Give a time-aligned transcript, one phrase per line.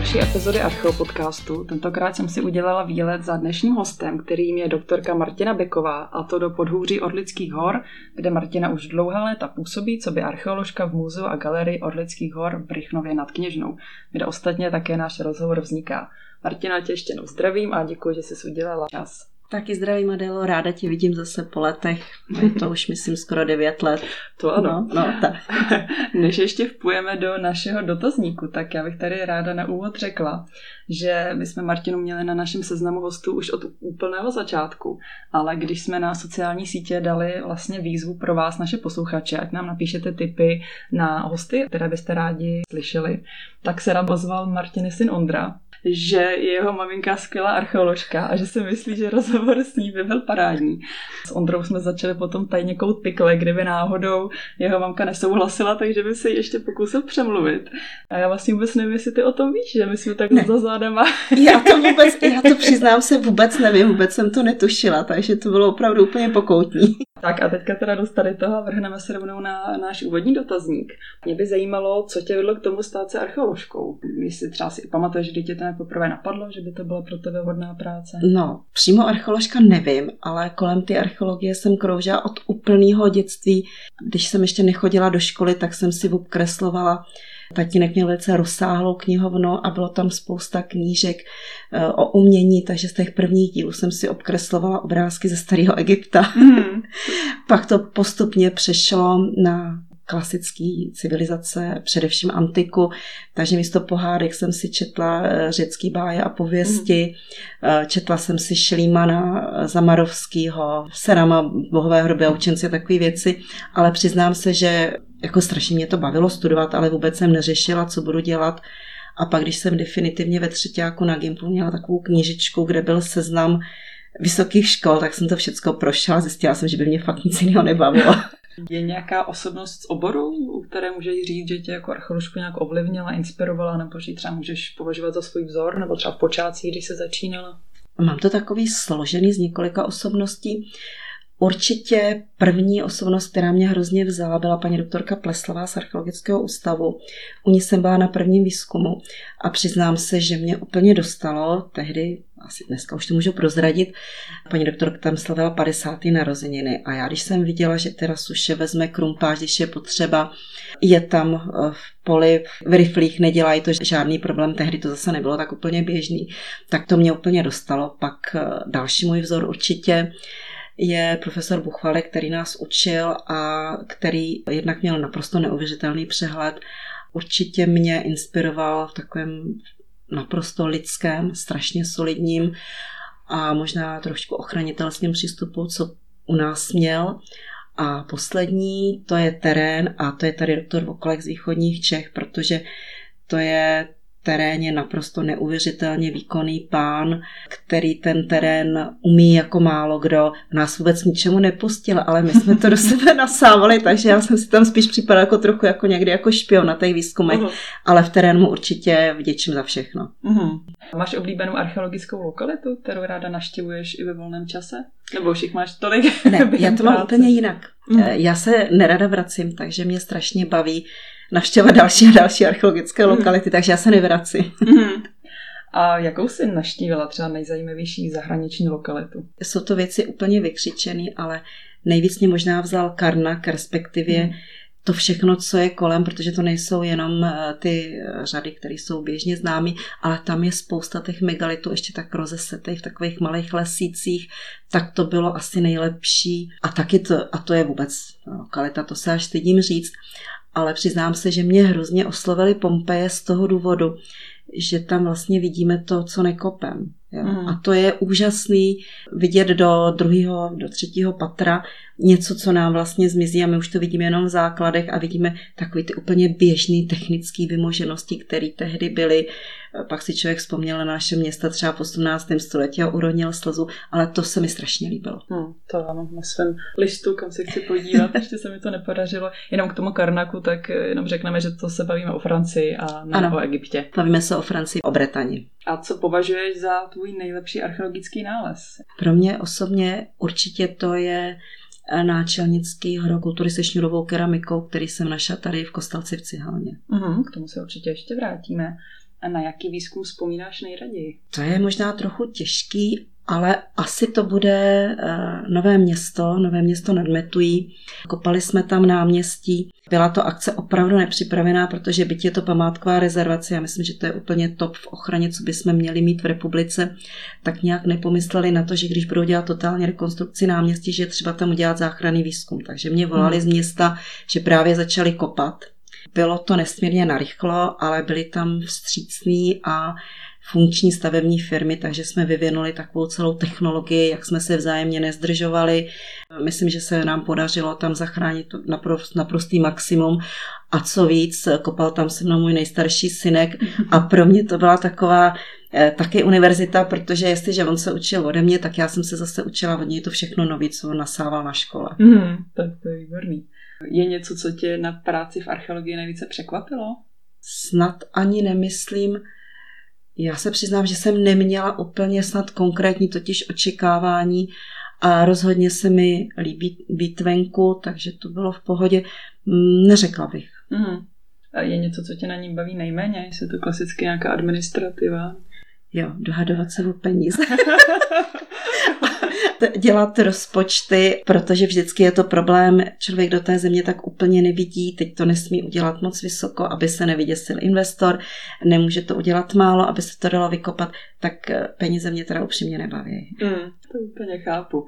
[0.00, 1.64] další epizody Archeo podcastu.
[1.64, 6.38] Tentokrát jsem si udělala výlet za dnešním hostem, kterým je doktorka Martina Beková, a to
[6.38, 7.84] do podhůří Orlických hor,
[8.14, 12.56] kde Martina už dlouhá léta působí, co by archeoložka v muzeu a galerii Orlických hor
[12.56, 13.76] v Brychnově nad Kněžnou,
[14.12, 16.10] kde ostatně také náš rozhovor vzniká.
[16.44, 19.29] Martina, tě ještě jednou zdravím a děkuji, že jsi udělala čas.
[19.50, 22.04] Taky zdravím, Adelo, ráda tě vidím zase po letech.
[22.42, 24.02] Je to už, myslím, skoro devět let.
[24.40, 24.88] To ano.
[24.94, 25.34] No, no tak.
[26.14, 30.46] Než ještě vpujeme do našeho dotazníku, tak já bych tady ráda na úvod řekla,
[30.88, 34.98] že my jsme Martinu měli na našem seznamu hostů už od úplného začátku,
[35.32, 39.66] ale když jsme na sociální sítě dali vlastně výzvu pro vás, naše posluchače, ať nám
[39.66, 40.62] napíšete tipy
[40.92, 43.22] na hosty, které byste rádi slyšeli,
[43.62, 48.46] tak se nám ozval Martiny syn Ondra, že je jeho maminka skvělá archeoložka a že
[48.46, 50.80] si myslí, že rozhovor s ní by byl parádní.
[51.26, 56.14] S Ondrou jsme začali potom tajně kout pikle, kdyby náhodou jeho mamka nesouhlasila, takže by
[56.14, 57.70] se ještě pokusil přemluvit.
[58.10, 60.58] A já vlastně vůbec nevím, jestli ty o tom víš, že my jsme tak za
[60.58, 61.04] zádama.
[61.36, 65.50] Já to vůbec, já to přiznám se vůbec nevím, vůbec jsem to netušila, takže to
[65.50, 66.96] bylo opravdu úplně pokoutní.
[67.22, 70.92] Tak a teďka teda do tady toho vrhneme se rovnou na náš úvodní dotazník.
[71.24, 73.98] Mě by zajímalo, co tě vedlo k tomu stát se archeoložkou.
[74.18, 77.40] Jestli třeba si pamatuješ, že tě to poprvé napadlo, že by to byla pro tebe
[77.40, 78.18] hodná práce?
[78.32, 83.66] No, přímo archeoložka nevím, ale kolem ty archeologie jsem kroužila od úplného dětství.
[84.06, 87.04] Když jsem ještě nechodila do školy, tak jsem si obkreslovala
[87.54, 91.16] Tatínek měl velice rozsáhlou knihovnu a bylo tam spousta knížek
[91.72, 96.32] eh, o umění, takže z těch prvních dílů jsem si obkreslovala obrázky ze starého Egypta.
[96.36, 96.82] Mm.
[97.48, 102.90] Pak to postupně přešlo na klasické civilizace, především antiku,
[103.34, 107.14] takže místo pohádek jsem si četla eh, řecký báje a pověsti,
[107.62, 107.86] mm.
[107.86, 113.40] četla jsem si Šlímana Zamarovského, Serama, bohové hroby a učenci a takové věci,
[113.74, 118.02] ale přiznám se, že jako strašně mě to bavilo studovat, ale vůbec jsem neřešila, co
[118.02, 118.60] budu dělat.
[119.18, 123.60] A pak, když jsem definitivně ve třetíku na Gimplu měla takovou knížičku, kde byl seznam
[124.20, 126.20] vysokých škol, tak jsem to všechno prošla.
[126.20, 128.14] Zjistila jsem, že by mě fakt nic jiného nebavilo.
[128.70, 133.12] Je nějaká osobnost z oboru, u které můžeš říct, že tě jako archeoložku nějak ovlivnila,
[133.12, 136.96] inspirovala, nebo že třeba můžeš považovat za svůj vzor, nebo třeba v počátcích, když se
[136.96, 137.60] začínala?
[137.98, 140.72] Mám to takový složený z několika osobností.
[141.42, 146.98] Určitě první osobnost, která mě hrozně vzala, byla paní doktorka Pleslová z Archeologického ústavu.
[147.44, 148.98] U ní jsem byla na prvním výzkumu
[149.40, 153.92] a přiznám se, že mě úplně dostalo tehdy, asi dneska už to můžu prozradit,
[154.50, 156.04] paní doktorka tam slavila 50.
[156.04, 160.32] narozeniny a já když jsem viděla, že teda suše vezme krumpáž, když je potřeba,
[160.80, 165.36] je tam eh, v poli, v riflích, nedělají to žádný problém, tehdy to zase nebylo
[165.36, 166.28] tak úplně běžný,
[166.68, 167.96] tak to mě úplně dostalo.
[167.98, 170.12] Pak eh, další můj vzor určitě
[170.82, 176.60] je profesor Buchvale, který nás učil a který jednak měl naprosto neuvěřitelný přehled.
[177.12, 179.58] Určitě mě inspiroval v takovém
[180.12, 182.52] naprosto lidském, strašně solidním
[183.26, 185.94] a možná trošku ochranitelském přístupu, co
[186.26, 187.18] u nás měl.
[187.76, 192.60] A poslední, to je terén a to je tady doktor Vokolek z východních Čech, protože
[193.26, 193.88] to je
[194.22, 200.32] teréně naprosto neuvěřitelně výkonný pán, který ten terén umí jako málo kdo.
[200.52, 204.48] Nás vůbec ničemu nepustil, ale my jsme to do sebe nasávali, takže já jsem si
[204.48, 207.50] tam spíš připadala jako trochu jako někdy jako špion na těch výzkumech, uh-huh.
[207.86, 210.08] ale v terénu určitě vděčím za všechno.
[210.24, 210.60] Uh-huh.
[210.96, 214.76] Máš oblíbenou archeologickou lokalitu, kterou ráda naštěvuješ i ve volném čase?
[215.14, 216.24] Nebo už jich máš tolik?
[216.24, 217.56] Ne, já to mám úplně jinak.
[217.90, 218.10] Uh-huh.
[218.10, 220.86] Já se nerada vracím, takže mě strašně baví
[221.32, 223.16] navštěvovat další a další archeologické mhm.
[223.16, 224.52] lokality, takže já se nevracím.
[224.60, 225.02] Mm.
[225.72, 229.28] A jakou jsi naštívila třeba nejzajímavější zahraniční lokalitu?
[229.42, 231.42] Jsou to věci úplně vykřičené, ale
[231.84, 234.30] nejvíc mě možná vzal Karnak, respektive mm.
[234.84, 239.02] to všechno, co je kolem, protože to nejsou jenom eh, ty eh, řady, které jsou
[239.02, 244.28] běžně známy, ale tam je spousta těch megalitů ještě tak rozesetých v takových malých lesících,
[244.72, 246.48] tak to bylo asi nejlepší.
[246.62, 247.92] A taky to, a to je vůbec
[248.26, 249.92] lokalita, to se až stydím říct
[250.54, 253.96] ale přiznám se, že mě hrozně oslovili Pompeje z toho důvodu,
[254.58, 256.92] že tam vlastně vidíme to, co nekopem.
[257.12, 257.22] Jo?
[257.22, 257.48] Mm.
[257.48, 258.76] A to je úžasný
[259.12, 261.62] vidět do druhého, do třetího patra
[262.00, 265.34] něco, co nám vlastně zmizí a my už to vidíme jenom v základech a vidíme
[265.56, 269.26] takové ty úplně běžné technické vymoženosti, které tehdy byly.
[269.88, 272.28] Pak si člověk vzpomněl na naše města třeba v 18.
[272.38, 275.20] století a uronil slzu, ale to se mi strašně líbilo.
[275.30, 279.30] Hmm, to ano, na svém listu, kam se chci podívat, ještě se mi to nepodařilo.
[279.50, 283.18] Jenom k tomu Karnaku, tak jenom řekneme, že to se bavíme o Francii a ne
[283.18, 283.84] ano, o Egyptě.
[283.96, 285.46] Bavíme se o Francii, o Bretani.
[285.66, 288.76] A co považuješ za tvůj nejlepší archeologický nález?
[288.98, 291.38] Pro mě osobně určitě to je
[291.96, 296.78] náčelnický hrokultury se šňurovou keramikou, který jsem našla tady v Kostelci v Cihalně.
[296.88, 298.76] Uhum, k tomu se určitě ještě vrátíme.
[299.22, 301.18] A na jaký výzkum vzpomínáš nejraději?
[301.34, 307.06] To je možná trochu těžký, ale asi to bude uh, Nové město, Nové město nad
[307.08, 307.74] Metují.
[308.08, 309.70] Kopali jsme tam náměstí.
[309.90, 314.06] Byla to akce opravdu nepřipravená, protože byť je to památková rezervace, já myslím, že to
[314.06, 316.96] je úplně top v ochraně, co bychom měli mít v republice,
[317.42, 321.32] tak nějak nepomysleli na to, že když budou dělat totálně rekonstrukci náměstí, že je třeba
[321.32, 322.60] tam udělat záchranný výzkum.
[322.60, 323.42] Takže mě volali hmm.
[323.42, 323.98] z města,
[324.30, 325.64] že právě začali kopat.
[326.14, 329.94] Bylo to nesmírně narychlo, ale byli tam vstřícní a
[330.52, 335.88] funkční stavební firmy, takže jsme vyvinuli takovou celou technologii, jak jsme se vzájemně nezdržovali.
[336.44, 340.18] Myslím, že se nám podařilo tam zachránit naprost, naprostý maximum.
[340.70, 343.50] A co víc, kopal tam se mnou můj nejstarší synek
[343.90, 345.34] a pro mě to byla taková
[345.74, 349.42] eh, taky univerzita, protože jestliže on se učil ode mě, tak já jsem se zase
[349.42, 351.90] učila od něj to všechno nový, co on nasával na škole.
[351.98, 353.46] Mm, tak to je výborný.
[353.90, 356.96] Je něco, co tě na práci v archeologii nejvíce překvapilo?
[357.42, 359.18] Snad ani nemyslím,
[360.16, 364.48] já se přiznám, že jsem neměla úplně snad konkrétní totiž očekávání
[365.00, 369.02] a rozhodně se mi líbí být venku, takže to bylo v pohodě.
[369.46, 370.48] Mm, neřekla bych.
[370.70, 370.96] Mm.
[371.54, 373.24] A je něco, co tě na ní baví nejméně?
[373.26, 375.36] Jestli to klasicky nějaká administrativa?
[375.92, 377.42] Jo, dohadovat se o peníze.
[379.78, 385.14] dělat rozpočty, protože vždycky je to problém, člověk do té země tak úplně nevidí, teď
[385.14, 388.18] to nesmí udělat moc vysoko, aby se nevyděsil investor,
[388.64, 392.78] nemůže to udělat málo, aby se to dalo vykopat, tak eh, peníze mě teda upřímně
[392.78, 393.36] nebaví.
[393.42, 394.86] Mm, to úplně chápu.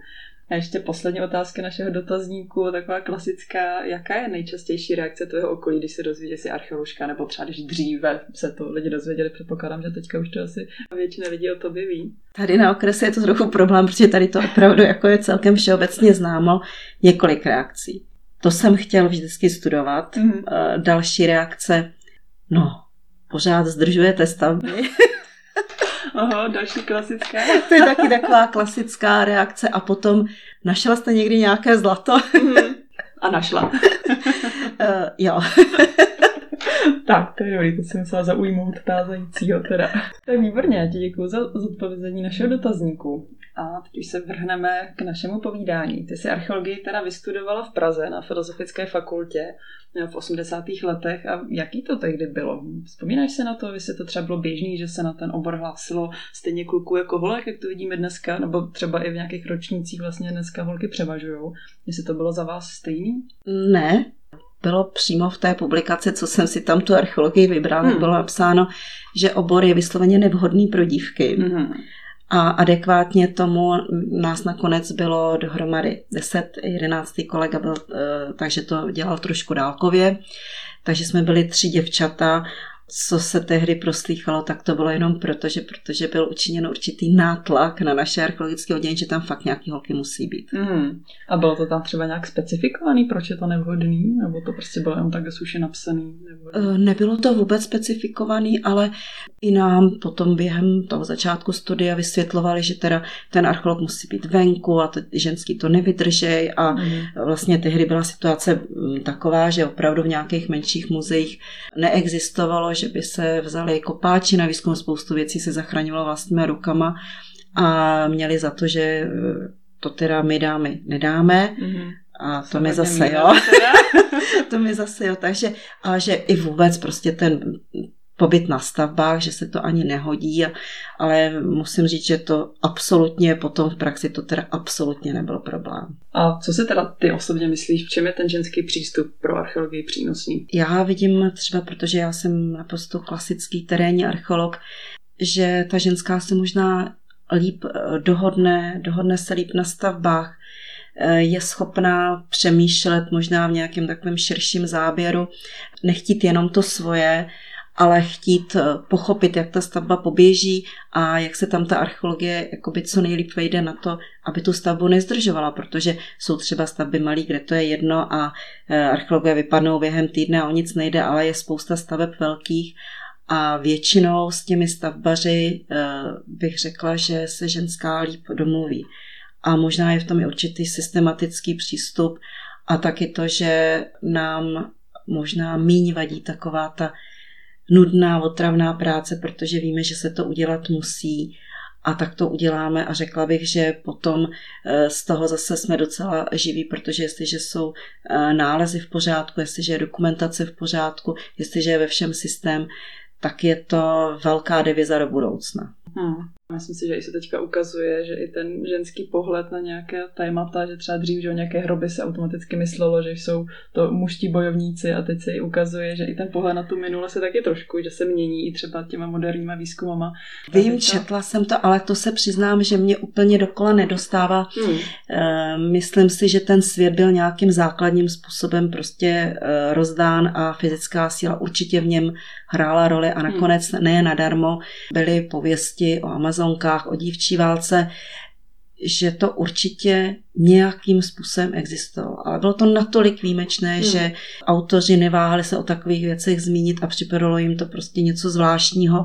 [0.51, 3.85] A ještě poslední otázka našeho dotazníku, taková klasická.
[3.85, 7.63] Jaká je nejčastější reakce tvého okolí, když se dozví, že jsi archeoložka, nebo třeba když
[7.63, 11.89] dříve se to lidi dozvěděli, předpokládám, že teďka už to asi většina lidí o tobě
[11.89, 12.15] ví.
[12.33, 16.15] Tady na okrese je to trochu problém, protože tady to opravdu jako je celkem všeobecně
[16.15, 16.61] známo
[17.03, 18.07] několik reakcí.
[18.43, 20.17] To jsem chtěl vždycky studovat.
[20.17, 20.83] Mm-hmm.
[20.83, 21.93] Další reakce,
[22.51, 22.83] no,
[23.31, 24.73] pořád zdržujete stavby.
[26.15, 27.39] Aha, další klasická.
[27.69, 29.69] to je taky taková klasická reakce.
[29.69, 30.25] A potom,
[30.65, 32.19] našla jste někdy nějaké zlato?
[32.43, 32.75] Mhm.
[33.21, 33.63] A našla.
[33.63, 33.71] uh,
[35.19, 35.41] jo.
[37.07, 39.89] tak, to je dobrý, to jsem musela zaujmout tázajícího teda.
[40.27, 43.29] Tak výborně, já ti děkuji za zodpovězení našeho dotazníku.
[43.57, 46.07] A teď už se vrhneme k našemu povídání.
[46.07, 49.55] Ty jsi archeologii teda vystudovala v Praze na Filozofické fakultě
[50.11, 50.65] v 80.
[50.83, 52.65] letech a jaký to tehdy bylo?
[52.85, 56.11] Vzpomínáš se na to, jestli to třeba bylo běžný, že se na ten obor hlásilo
[56.35, 60.31] stejně kluků jako holek, jak to vidíme dneska, nebo třeba i v nějakých ročnících vlastně
[60.31, 61.53] dneska holky převažují.
[61.87, 63.23] Jestli to bylo za vás stejný?
[63.73, 64.13] Ne,
[64.63, 67.99] bylo přímo v té publikaci, co jsem si tam tu archeologii vybrala, hmm.
[67.99, 68.69] bylo napsáno,
[69.17, 71.37] že obor je vysloveně nevhodný pro dívky.
[71.37, 71.73] Hmm
[72.35, 73.73] a adekvátně tomu
[74.11, 77.15] nás nakonec bylo dohromady 10, 11.
[77.29, 80.19] kolega byl, eh, takže to dělal trošku dálkově,
[80.85, 82.45] takže jsme byli tři děvčata
[82.95, 87.81] co se tehdy proslýchalo, tak to bylo jenom proto, že protože byl učiněn určitý nátlak
[87.81, 90.53] na naše archeologické oddělení, že tam fakt nějaký holky musí být.
[90.53, 91.01] Mm.
[91.29, 94.17] A bylo to tam třeba nějak specifikovaný, proč je to nevhodný?
[94.17, 96.19] Nebo to prostě bylo jenom tak suše napsaný?
[96.31, 96.75] Nebo...
[96.75, 98.91] Eh, nebylo to vůbec specifikovaný, ale
[99.41, 104.81] i nám potom během toho začátku studia vysvětlovali, že teda ten archeolog musí být venku
[104.81, 107.01] a to, ženský to nevydržej a mm.
[107.25, 108.61] vlastně tehdy byla situace
[109.03, 111.39] taková, že opravdu v nějakých menších muzeích
[111.77, 116.95] neexistovalo, že by se vzali kopáči na výzkum, spoustu věcí se zachraňovalo vlastními rukama
[117.55, 119.09] a měli za to, že eh,
[119.81, 121.57] to teda my dámy nedáme.
[121.59, 121.91] Mm-hmm.
[122.21, 123.33] A to mi zase jo.
[124.51, 125.17] to mi zase jo.
[125.17, 127.41] Takže, a že i vůbec prostě ten
[128.23, 130.45] pobyt na stavbách, že se to ani nehodí,
[130.99, 135.87] ale musím říct, že to absolutně potom v praxi to teda absolutně nebyl problém.
[136.13, 139.83] A co si teda ty osobně myslíš, v čem je ten ženský přístup pro archeologii
[139.83, 140.47] přínosný?
[140.55, 144.59] Já vidím třeba, protože já jsem naprosto klasický terénní archeolog,
[145.21, 146.95] že ta ženská se možná
[147.33, 150.37] líp eh, dohodne, dohodne se líp na stavbách,
[150.97, 155.29] eh, je schopná přemýšlet možná v nějakém takovém širším záběru,
[155.83, 157.29] nechtít jenom to svoje,
[157.77, 162.83] ale chtít eh, pochopit, jak ta stavba poběží a jak se tam ta archeologie jakoby
[162.83, 167.41] co nejlíp vejde na to, aby tu stavbu nezdržovala, protože jsou třeba stavby malý, kde
[167.41, 168.33] to je jedno a
[168.69, 172.75] eh, archeologie vypadnou během týdne a o nic nejde, ale je spousta staveb velkých
[173.29, 175.85] a většinou s těmi stavbaři eh,
[176.27, 178.87] bych řekla, že se ženská líp domluví.
[179.43, 182.19] A možná je v tom i určitý systematický přístup
[182.67, 184.71] a taky to, že nám
[185.07, 186.93] možná míň vadí taková ta
[187.71, 191.37] nudná, otravná práce, protože víme, že se to udělat musí
[191.85, 194.27] a tak to uděláme a řekla bych, že potom
[194.67, 197.73] eh, z toho zase jsme docela živí, protože jestliže jsou
[198.11, 202.67] eh, nálezy v pořádku, jestliže je dokumentace v pořádku, jestliže je ve všem systém,
[203.21, 203.83] tak je to
[204.25, 205.75] velká deviza do budoucna.
[205.97, 206.15] Hmm.
[206.53, 210.67] Myslím si, že i se teďka ukazuje, že i ten ženský pohled na nějaké témata,
[210.67, 214.93] že třeba dřív, že o nějaké hroby se automaticky myslelo, že jsou to mužští bojovníci
[214.93, 217.81] a teď se i ukazuje, že i ten pohled na tu minule se taky trošku,
[217.85, 220.13] že se mění i třeba těma moderníma výzkumama.
[220.53, 220.81] Vím, to...
[220.81, 224.49] četla jsem to, ale to se přiznám, že mě úplně dokola nedostává.
[224.67, 224.79] Hmm.
[225.11, 229.09] Eh, myslím si, že ten svět byl nějakým základním způsobem prostě
[229.43, 232.13] eh, rozdán a fyzická síla určitě v něm
[232.49, 233.85] hrála roli a nakonec hmm.
[233.85, 234.59] ne nadarmo
[234.93, 237.91] byly pověsti o Amazonkách, o dívčí válce,
[238.85, 242.27] že to určitě nějakým způsobem existovalo.
[242.27, 243.85] Ale bylo to natolik výjimečné, hmm.
[243.85, 244.13] že
[244.47, 249.05] autoři neváhali se o takových věcech zmínit a připadalo jim to prostě něco zvláštního.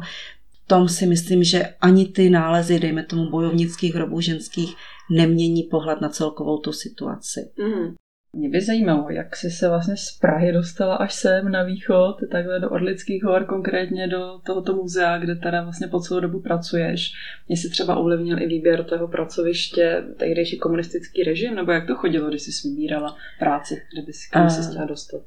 [0.63, 4.75] V tom si myslím, že ani ty nálezy, dejme tomu bojovnických hrobů ženských,
[5.11, 7.51] nemění pohled na celkovou tu situaci.
[7.59, 7.95] Hmm.
[8.33, 12.59] Mě by zajímalo, jak jsi se vlastně z Prahy dostala až sem na východ, takhle
[12.59, 17.11] do Orlických hor, konkrétně do tohoto muzea, kde teda vlastně po celou dobu pracuješ.
[17.47, 22.29] Mě si třeba ovlivnil i výběr toho pracoviště, tehdejší komunistický režim, nebo jak to chodilo,
[22.29, 24.15] když jsi vybírala práci, kde bys
[24.49, 25.21] se chtěla dostat?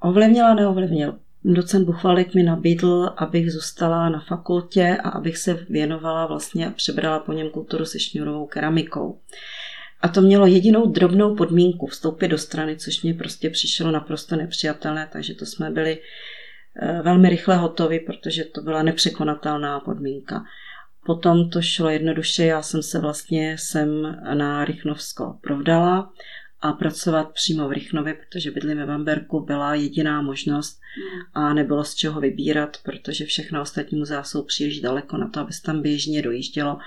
[0.00, 1.18] Ovlivnila, neovlivnil.
[1.44, 7.18] Docent Buchvalek mi nabídl, abych zůstala na fakultě a abych se věnovala vlastně a přebrala
[7.18, 9.18] po něm kulturu se šňurovou keramikou.
[10.06, 15.08] A to mělo jedinou drobnou podmínku vstoupit do strany, což mě prostě přišlo naprosto nepřijatelné,
[15.12, 15.98] takže to jsme byli
[16.82, 20.44] eh, velmi rychle hotovi, protože to byla nepřekonatelná podmínka.
[21.06, 26.12] Potom to šlo jednoduše, já jsem se vlastně sem na Rychnovsko provdala
[26.60, 30.80] a pracovat přímo v Rychnově, protože bydlím ve Bamberku, byla jediná možnost
[31.34, 35.52] a nebylo z čeho vybírat, protože všechna ostatní muzea jsou příliš daleko na to, aby
[35.52, 36.78] se tam běžně dojíždělo.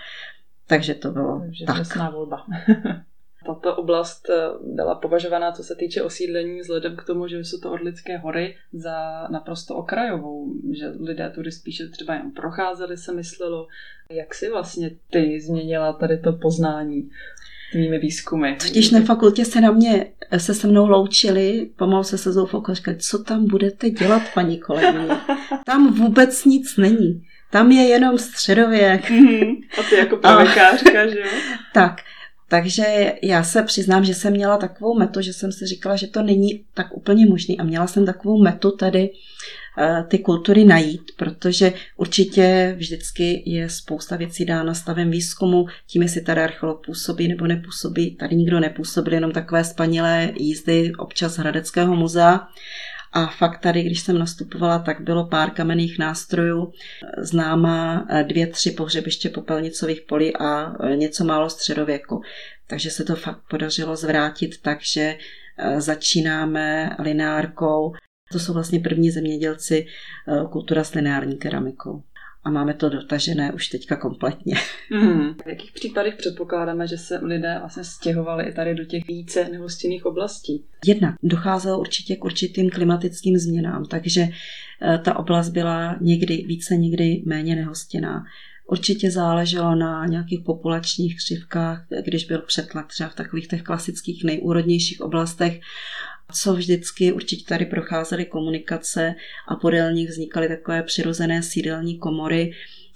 [0.68, 2.14] Takže to bylo Takže tak.
[2.14, 2.46] volba.
[3.56, 4.34] Tato oblast eh,
[4.74, 9.28] byla považovaná, co se týče osídlení, vzhledem k tomu, že jsou to Orlické hory, za
[9.32, 13.68] naprosto okrajovou, že lidé tudy spíše třeba jen procházeli, se myslelo.
[14.12, 17.10] Jak si vlastně ty změnila tady to poznání?
[17.72, 18.56] tvými výzkumy.
[18.56, 20.06] Totiž na fakultě se na mě,
[20.38, 25.08] se se mnou loučili, pomalu se se zoufalkou říkali, co tam budete dělat, paní kolegyně?
[25.66, 27.26] Tam vůbec nic není.
[27.52, 29.10] Tam je jenom středověk.
[29.10, 29.56] Mm-hmm.
[29.80, 31.26] A ty jako pravěkářka, že jo?
[31.74, 32.02] tak,
[32.50, 36.22] takže já se přiznám, že jsem měla takovou metu, že jsem si říkala, že to
[36.22, 39.10] není tak úplně možný a měla jsem takovou metu tady
[39.78, 46.22] eh, ty kultury najít, protože určitě vždycky je spousta věcí dána stavem výzkumu, tím, jestli
[46.22, 48.16] tady archeolog působí nebo nepůsobí.
[48.16, 52.48] Tady nikdo nepůsobil, jenom takové spanilé jízdy občas Hradeckého muzea.
[53.12, 56.72] A fakt tady, když jsem nastupovala, tak bylo pár kamenných nástrojů,
[57.18, 62.22] známá dvě, tři pohřebiště popelnicových polí a něco málo středověku.
[62.68, 65.18] Takže se to fakt podařilo zvrátit tak, že
[65.58, 67.94] e, začínáme lineárkou.
[68.32, 69.88] To jsou vlastně první zemědělci
[70.52, 72.04] kultura s lineární keramikou
[72.50, 74.56] a máme to dotažené už teďka kompletně.
[74.92, 75.34] Mm.
[75.46, 80.06] V jakých případech předpokládáme, že se lidé vlastně stěhovali i tady do těch více nehostinných
[80.06, 80.66] oblastí?
[80.86, 84.22] Jednak docházelo určitě k určitým klimatickým změnám, takže
[84.82, 88.24] eh, ta oblast byla někdy více, někdy méně nehostinná.
[88.68, 95.02] Určitě záleželo na nějakých populačních křivkách, když byl přetlak třeba v takových těch klasických nejúrodnějších
[95.02, 95.60] oblastech
[96.32, 99.16] co vždycky určitě tady procházely komunikace
[99.48, 102.52] a podél nich vznikaly takové přirozené sídelní komory,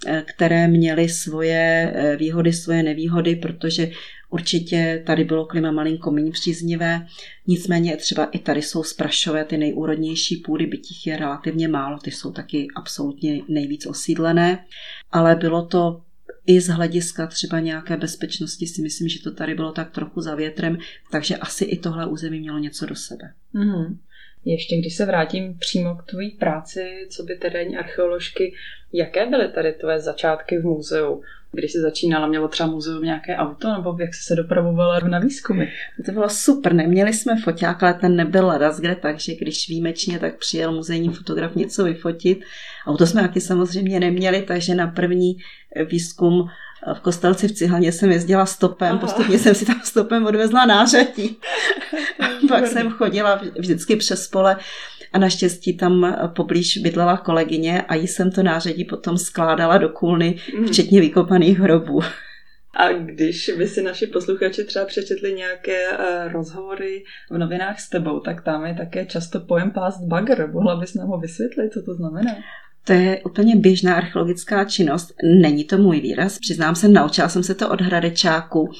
[0.06, 3.90] eh, které měly svoje eh, výhody, svoje nevýhody, protože
[4.30, 7.06] určitě tady bylo klima malinko méně příznivé,
[7.46, 12.10] nicméně třeba i tady jsou sprašové ty nejúrodnější půdy, byť jich je relativně málo, ty
[12.10, 14.64] jsou taky absolutně nejvíc osídlené,
[15.12, 16.00] ale bylo to
[16.46, 20.34] i z hlediska třeba nějaké bezpečnosti si myslím, že to tady bylo tak trochu za
[20.34, 20.78] větrem,
[21.10, 23.32] takže asi i tohle území mělo něco do sebe.
[23.54, 23.96] Mm-hmm.
[24.44, 28.54] Ještě když se vrátím přímo k tvojí práci, co by terénní archeoložky,
[28.92, 31.22] jaké byly tady tvoje začátky v muzeu?
[31.54, 35.66] Když jsi začínala, mělo třeba muzeum nějaké auto, nebo jak jsi se dopravovala na výzkumy?
[36.06, 40.72] To bylo super, neměli jsme foťák, ale ten nebyl kde, takže když výjimečně, tak přijel
[40.72, 42.44] muzejní fotograf něco vyfotit.
[42.86, 45.36] Auto jsme taky samozřejmě neměli, takže na první
[45.90, 46.48] výzkum
[46.94, 48.98] v Kostelci v Cihaně jsem jezdila stopem, Aha.
[48.98, 51.36] postupně jsem si tam stopem odvezla nářadí.
[52.48, 54.56] Pak jsem chodila vždycky přes pole
[55.14, 60.38] a naštěstí tam poblíž bydlela kolegyně a jí jsem to nářadí potom skládala do kůlny,
[60.58, 60.66] mm.
[60.66, 62.00] včetně vykopaných hrobů.
[62.76, 68.20] A když by si naši posluchači třeba přečetli nějaké uh, rozhovory v novinách s tebou,
[68.20, 70.50] tak tam je také často pojem past bagger.
[70.52, 72.30] Mohla bys nám ho vysvětlit, co to znamená?
[72.86, 75.14] To je úplně běžná archeologická činnost.
[75.40, 78.70] Není to můj výraz, přiznám se, naučila jsem se to od hradečáku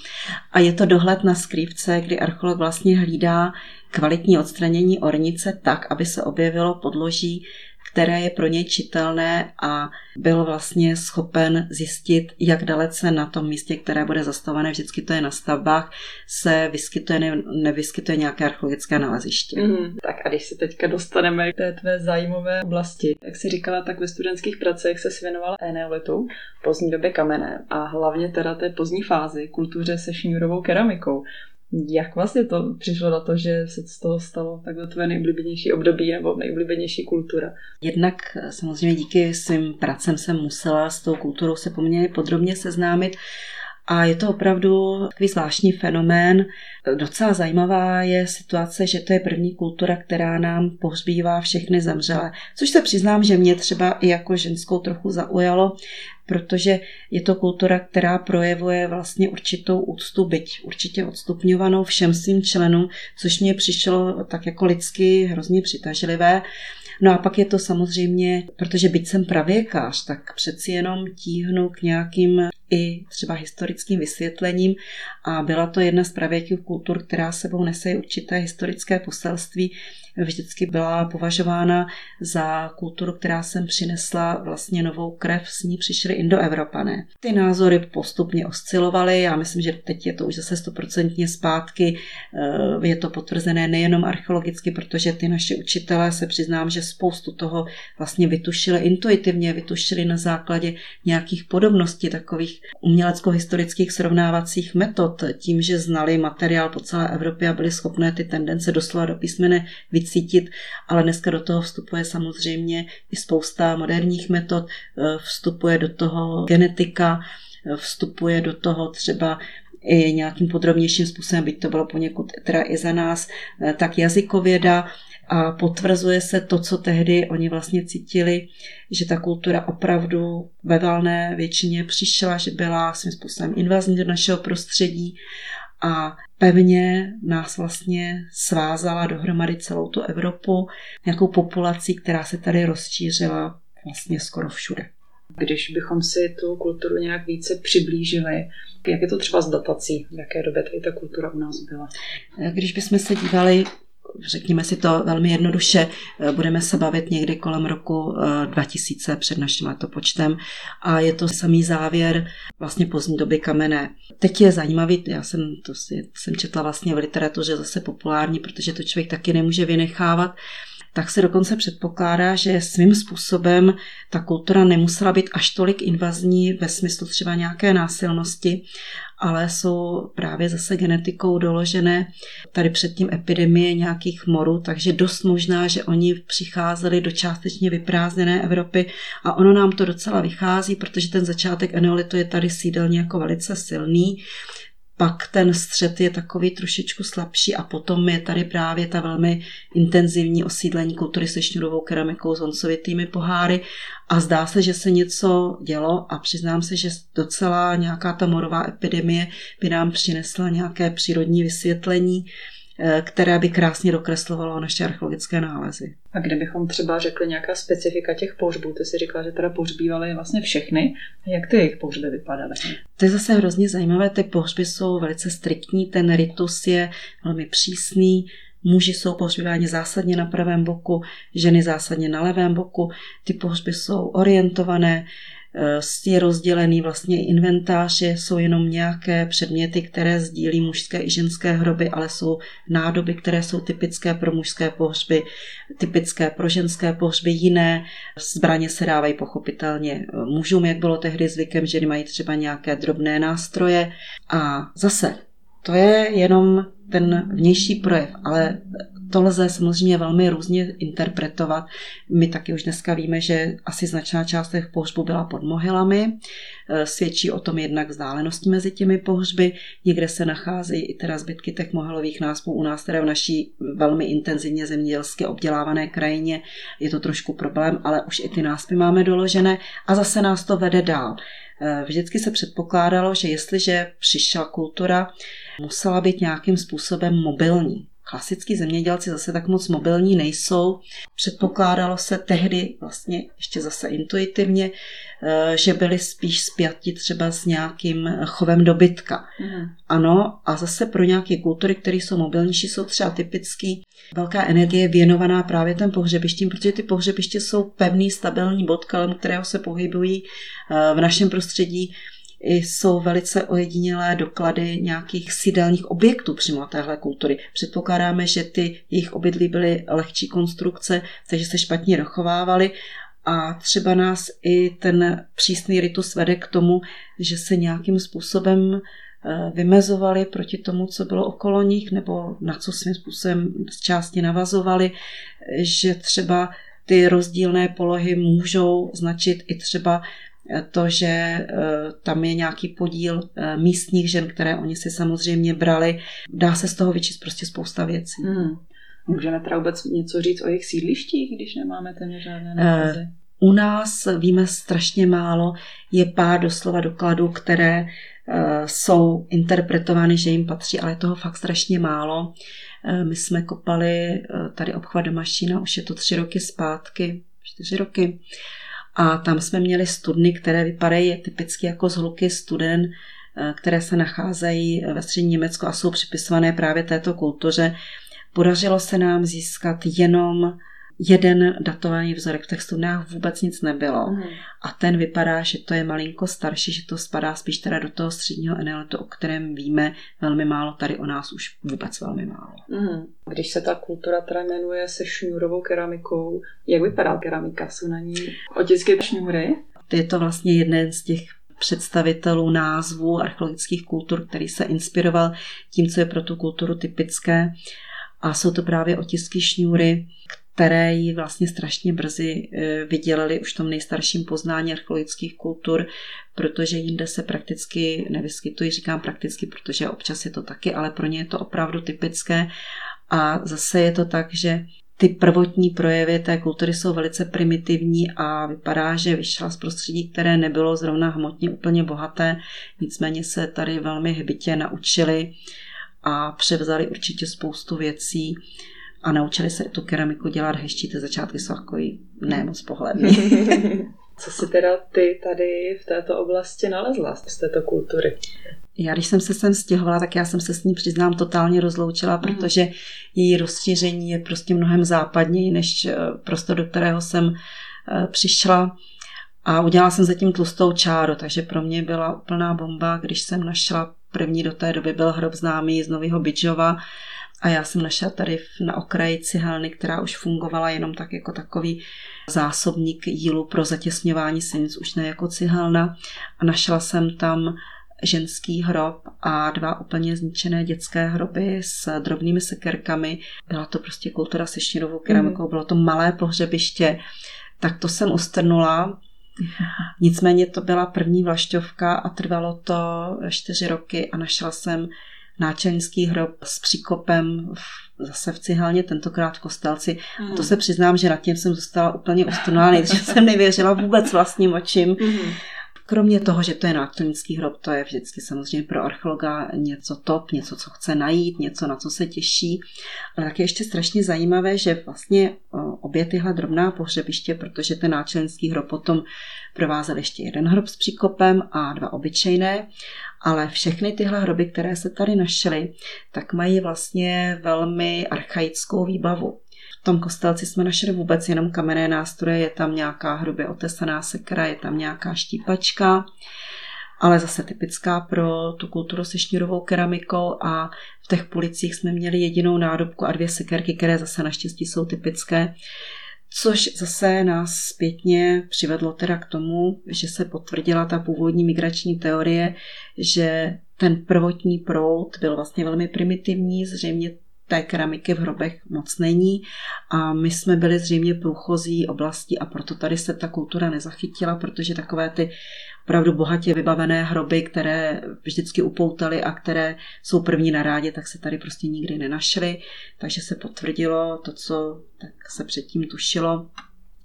[0.53, 3.53] a je to dohled na skrývce, kdy archeolog vlastně hlídá
[3.95, 7.45] kvalitní odstranění ornice tak, aby se objevilo podloží,
[7.93, 13.77] které je pro něj čitelné a byl vlastně schopen zjistit, jak dalece na tom místě,
[13.77, 15.93] které bude zastavené, vždycky to je na stavbách,
[16.27, 19.61] se vyskytuje, ne, nevyskytuje nějaké archeologické naleziště.
[19.61, 23.83] Mm, tak a když se teďka dostaneme k té tvé zájmové oblasti, jak jsi říkala,
[23.83, 26.27] tak ve studentských pracech se věnovala eneolitu,
[26.65, 31.25] pozdní době kamenné a hlavně teda té pozdní fázi, kultuře se šňůrovou keramikou.
[31.88, 36.12] Jak vlastně to přišlo na to, že se z toho stalo takhle tvoje nejoblíbenější období
[36.12, 37.54] nebo nejoblíbenější kultura?
[37.81, 43.16] Jednak samozřejmě díky svým pracem jsem musela s tou kulturou se poměrně podrobně seznámit
[43.87, 46.47] a je to opravdu takový zvláštní fenomén.
[46.95, 52.33] Docela zajímavá je situace, že to je první kultura, která nám pohřbívá všechny zemřelé.
[52.57, 55.76] Což se přiznám, že mě třeba i jako ženskou trochu zaujalo,
[56.26, 62.88] protože je to kultura, která projevuje vlastně určitou úctu, byť určitě odstupňovanou všem svým členům,
[63.19, 66.43] což mě přišlo tak jako lidsky hrozně přitažlivé.
[67.00, 71.83] No a pak je to samozřejmě, protože byť jsem pravěkář, tak přeci jenom tíhnu k
[71.83, 72.40] nějakým
[72.71, 74.75] i třeba historickým vysvětlením
[75.25, 79.73] a byla to jedna z pravěkých kultur, která sebou nese určité historické poselství,
[80.16, 81.87] vždycky byla považována
[82.21, 87.06] za kulturu, která sem přinesla vlastně novou krev, s ní přišli indoevropané.
[87.21, 91.97] Ty názory postupně oscilovaly, já myslím, že teď je to už zase stoprocentně zpátky,
[92.83, 97.66] eh, je to potvrzené nejenom archeologicky, protože ty naše učitelé se přiznám, že spoustu toho
[97.99, 106.18] vlastně vytušili intuitivně, vytušili na základě nějakých podobností takových umělecko-historických srovnávacích metod, tím, že znali
[106.18, 109.66] materiál po celé Evropě a byli schopné ty tendence doslova do písmene
[110.05, 110.45] vycítit,
[110.89, 117.21] ale dneska do toho vstupuje samozřejmě i spousta moderních metod, eh, vstupuje do toho genetika,
[117.67, 119.39] eh, vstupuje do toho třeba
[119.85, 123.29] i nějakým podrobnějším způsobem, byť to bylo poněkud teda i za nás,
[123.63, 124.87] eh, tak jazykověda
[125.29, 128.49] a potvrzuje se to, co tehdy oni vlastně cítili,
[128.90, 134.38] že ta kultura opravdu ve valné většině přišla, že byla svým způsobem invazní do našeho
[134.38, 135.17] prostředí
[135.81, 140.69] a pevně nás vlastně svázala dohromady celou tu Evropu,
[141.07, 144.89] nějakou populací, která se tady rozšířila vlastně skoro všude.
[145.39, 148.49] Když bychom si tu kulturu nějak více přiblížili,
[148.89, 150.07] jak je to třeba s datací?
[150.11, 151.89] V jaké době tady ta kultura u nás byla?
[152.53, 153.65] Když bychom se dívali
[154.27, 155.88] řekněme si to velmi jednoduše,
[156.33, 160.37] budeme se bavit někdy kolem roku 2000 eh, před naším letopočtem
[160.83, 162.27] a je to samý závěr
[162.59, 163.90] vlastně pozdní doby kamenné.
[164.18, 168.72] Teď je zajímavý, já jsem to si, jsem četla vlastně v literatuře zase populární, protože
[168.72, 170.37] to člověk taky nemůže vynechávat,
[170.94, 173.74] tak se dokonce předpokládá, že svým způsobem
[174.11, 178.62] ta kultura nemusela být až tolik invazní ve smyslu třeba nějaké násilnosti,
[179.18, 182.07] ale jsou právě zase genetikou doložené
[182.52, 188.90] tady předtím epidemie nějakých morů, takže dost možná, že oni přicházeli do částečně vyprázdněné Evropy
[189.24, 193.57] a ono nám to docela vychází, protože ten začátek eneolitu je tady sídelně jako velice
[193.57, 194.16] silný
[194.96, 199.42] pak ten střed je takový trošičku slabší a potom je tady právě ta velmi
[199.74, 203.61] intenzivní osídlení kultury se šňurovou keramikou, s oncovitými poháry.
[204.09, 208.68] A zdá se, že se něco dělo a přiznám se, že docela nějaká ta morová
[208.68, 209.26] epidemie
[209.61, 212.24] by nám přinesla nějaké přírodní vysvětlení,
[213.01, 215.95] které by krásně dokreslovalo naše archeologické nálezy.
[216.13, 220.41] A kdybychom třeba řekli nějaká specifika těch pohřbů, ty si říkala, že teda pohřbívaly vlastně
[220.41, 220.95] všechny.
[221.27, 222.55] Jak ty jejich pohřby vypadaly?
[222.97, 226.91] To je zase hrozně zajímavé, ty pohřby jsou velice striktní, ten ritus je
[227.25, 228.27] velmi přísný,
[228.67, 231.03] Muži jsou pohřbíváni zásadně na pravém boku,
[231.35, 232.91] ženy zásadně na levém boku.
[233.25, 235.07] Ty pohřby jsou orientované,
[236.07, 242.09] je rozdělený vlastně inventář, jsou jenom nějaké předměty, které sdílí mužské i ženské hroby, ale
[242.09, 242.38] jsou
[242.69, 245.23] nádoby, které jsou typické pro mužské pohřby,
[245.79, 247.85] typické pro ženské pohřby, jiné.
[248.35, 253.93] Zbraně se dávají pochopitelně mužům, jak bylo tehdy zvykem, ženy mají třeba nějaké drobné nástroje.
[254.29, 255.14] A zase,
[255.64, 258.59] to je jenom ten vnější projev, ale
[259.14, 261.66] to lze samozřejmě velmi různě interpretovat.
[262.11, 266.12] My taky už dneska víme, že asi značná část těch pohřbů byla pod mohylami.
[266.68, 269.53] E, svědčí o tom jednak vzdálenosti mezi těmi pohřby.
[269.85, 272.53] Někde se nacházejí i teda zbytky těch mohylových náspů.
[272.53, 276.42] U nás teda v naší velmi intenzivně zemědělsky obdělávané krajině
[276.81, 280.57] je to trošku problém, ale už i ty náspy máme doložené a zase nás to
[280.57, 281.16] vede dál.
[281.61, 285.11] E, vždycky se předpokládalo, že jestliže přišla kultura,
[285.61, 287.88] musela být nějakým způsobem mobilní.
[288.11, 290.81] Klasický zemědělci zase tak moc mobilní nejsou.
[291.14, 294.71] Předpokládalo se tehdy vlastně ještě zase intuitivně,
[295.23, 299.25] eh, že byli spíš spjati třeba s nějakým chovem dobytka.
[299.40, 299.67] Mm.
[299.88, 303.83] Ano, a zase pro nějaké kultury, které jsou mobilnější, jsou třeba typický
[304.14, 309.45] velká energie věnovaná právě těm pohřebištím, protože ty pohřebiště jsou pevný, stabilní bod, kolem kterého
[309.45, 310.23] se pohybují
[310.71, 311.95] eh, v našem prostředí
[312.44, 317.38] jsou velice ojedinělé doklady nějakých sídelních objektů přímo téhle kultury.
[317.52, 322.70] Předpokládáme, že ty jejich obydlí byly lehčí konstrukce, takže se špatně dochovávaly
[323.24, 326.80] a třeba nás i ten přísný ritus vede k tomu,
[327.18, 332.72] že se nějakým způsobem eh, vymezovali proti tomu, co bylo okolo nich, nebo na co
[332.72, 334.90] svým způsobem z části navazovali,
[335.62, 336.50] že třeba
[336.87, 340.02] ty rozdílné polohy můžou značit i třeba
[340.70, 341.46] to, že eh,
[342.02, 345.98] tam je nějaký podíl eh, místních žen, které oni si samozřejmě brali.
[346.33, 348.22] Dá se z toho vyčíst prostě spousta věcí.
[348.22, 348.59] Hmm.
[349.07, 353.00] Můžeme teda vůbec něco říct o jejich sídlištích, když nemáme téměř žádné nálezy?
[353.00, 355.52] Eh, u nás víme strašně málo,
[355.92, 357.87] je pár doslova dokladů, které
[358.66, 362.33] jsou interpretovány, že jim patří, ale je toho fakt strašně málo.
[363.04, 364.22] My jsme kopali
[364.54, 368.18] tady obchvat do Mašína, už je to tři roky zpátky, čtyři roky.
[368.94, 372.85] A tam jsme měli studny, které vypadají typicky jako zhluky studen,
[373.37, 377.76] eh, které se nacházejí ve střední Německu a jsou připisované právě této kultuře.
[378.33, 380.59] Podařilo se nám získat jenom
[380.98, 382.44] jeden datovaný vzorek.
[382.44, 384.11] V těch studnách vůbec nic nebylo.
[384.11, 384.22] Mm.
[384.62, 388.11] A ten vypadá, že to je malinko starší, že to spadá spíš teda do toho
[388.11, 392.54] středního eneletu, o kterém víme velmi málo, tady o nás už vůbec velmi málo.
[392.68, 393.07] Mm.
[393.30, 397.68] Když se ta kultura teda jmenuje se šňůrovou keramikou, jak vypadá keramika?
[397.68, 398.14] Jsou na ní
[398.57, 399.57] otisky šňůry?
[399.92, 401.20] Je to vlastně jeden z těch
[401.59, 405.33] představitelů názvů archeologických kultur, který se inspiroval
[405.70, 407.52] tím, co je pro tu kulturu typické.
[408.20, 410.07] A jsou to právě otisky šňůry,
[410.55, 415.87] které ji vlastně strašně brzy eh, vydělali už v tom nejstarším poznání archeologických kultur,
[416.35, 418.71] protože jinde se prakticky nevyskytují.
[418.71, 422.47] Říkám prakticky, protože občas je to taky, ale pro ně je to opravdu typické.
[423.11, 428.47] A zase je to tak, že ty prvotní projevy té kultury jsou velice primitivní a
[428.47, 432.37] vypadá, že vyšla z prostředí, které nebylo zrovna hmotně úplně bohaté,
[432.81, 435.33] nicméně se tady velmi hbitě naučili
[436.03, 438.35] a převzali určitě spoustu věcí
[439.05, 440.88] a naučili se tu keramiku dělat hezčí.
[440.88, 443.17] Ty začátky jsou takový ne moc pohledný.
[444.19, 448.19] Co si teda ty tady v této oblasti nalezla z této kultury?
[448.79, 452.17] Já když jsem se sem stěhovala, tak já jsem se s ní přiznám totálně rozloučila,
[452.17, 452.23] mm.
[452.23, 452.69] protože
[453.14, 458.77] její rozšíření je prostě mnohem západněji než eh, prostor, do kterého jsem eh, přišla.
[459.45, 463.95] A udělala jsem zatím tlustou čáru, takže pro mě byla úplná bomba, když jsem našla
[464.12, 466.77] první do té doby byl hrob známý z Nového Bidžova,
[467.44, 471.83] a já jsem našla tady na okraji cihelny, která už fungovala jenom tak jako takový
[472.28, 475.96] zásobník jílu pro zatěsňování silnic, už ne jako cihelna.
[476.38, 477.57] A našla jsem tam
[478.02, 483.18] ženský hrob a dva úplně zničené dětské hroby s drobnými sekerkami.
[483.48, 485.48] Byla to prostě kultura se šněrovou keramikou, mm.
[485.48, 486.98] bylo to malé pohřebiště.
[487.61, 489.00] Tak to jsem ustrnula.
[490.00, 492.74] Nicméně to byla první vlašťovka a trvalo to
[493.28, 494.88] čtyři roky a našla jsem
[495.40, 499.99] náčelnický hrob s příkopem v, zase v cihelně, tentokrát v kostelci.
[500.20, 500.33] Mm.
[500.33, 504.12] A to se přiznám, že nad tím jsem zůstala úplně ustrnulá, nejdřív jsem nevěřila vůbec
[504.12, 504.88] vlastním očím.
[504.88, 505.33] Mm.
[505.87, 510.33] Kromě toho, že to je náčelnický hrob, to je vždycky samozřejmě pro archeologa něco top,
[510.33, 512.61] něco, co chce najít, něco, na co se těší.
[513.16, 515.37] Ale tak je ještě strašně zajímavé, že vlastně
[515.81, 519.03] obě tyhle drobná pohřebiště, protože ten náčelnický hrob potom
[519.55, 522.68] provázel ještě jeden hrob s příkopem a dva obyčejné,
[523.25, 525.73] ale všechny tyhle hroby, které se tady našly,
[526.13, 529.41] tak mají vlastně velmi archaickou výbavu.
[529.81, 534.47] V tom kostelci jsme našli vůbec jenom kamenné nástroje, je tam nějaká hrubě otesaná sekra,
[534.47, 536.05] je tam nějaká štípačka,
[537.01, 540.71] ale zase typická pro tu kulturu se šnírovou keramikou a
[541.05, 545.55] v těch policích jsme měli jedinou nádobku a dvě sekerky, které zase naštěstí jsou typické.
[546.37, 552.55] Což zase nás zpětně přivedlo teda k tomu, že se potvrdila ta původní migrační teorie,
[552.99, 557.11] že ten prvotní proud byl vlastně velmi primitivní, zřejmě
[557.49, 559.42] té keramiky v hrobech moc není.
[559.90, 564.75] A my jsme byli zřejmě průchozí oblasti a proto tady se ta kultura nezachytila, protože
[564.75, 565.31] takové ty
[565.85, 571.18] opravdu bohatě vybavené hroby, které vždycky upoutaly a které jsou první na rádě, tak se
[571.18, 572.59] tady prostě nikdy nenašly.
[572.99, 576.51] Takže se potvrdilo to, co tak se předtím tušilo,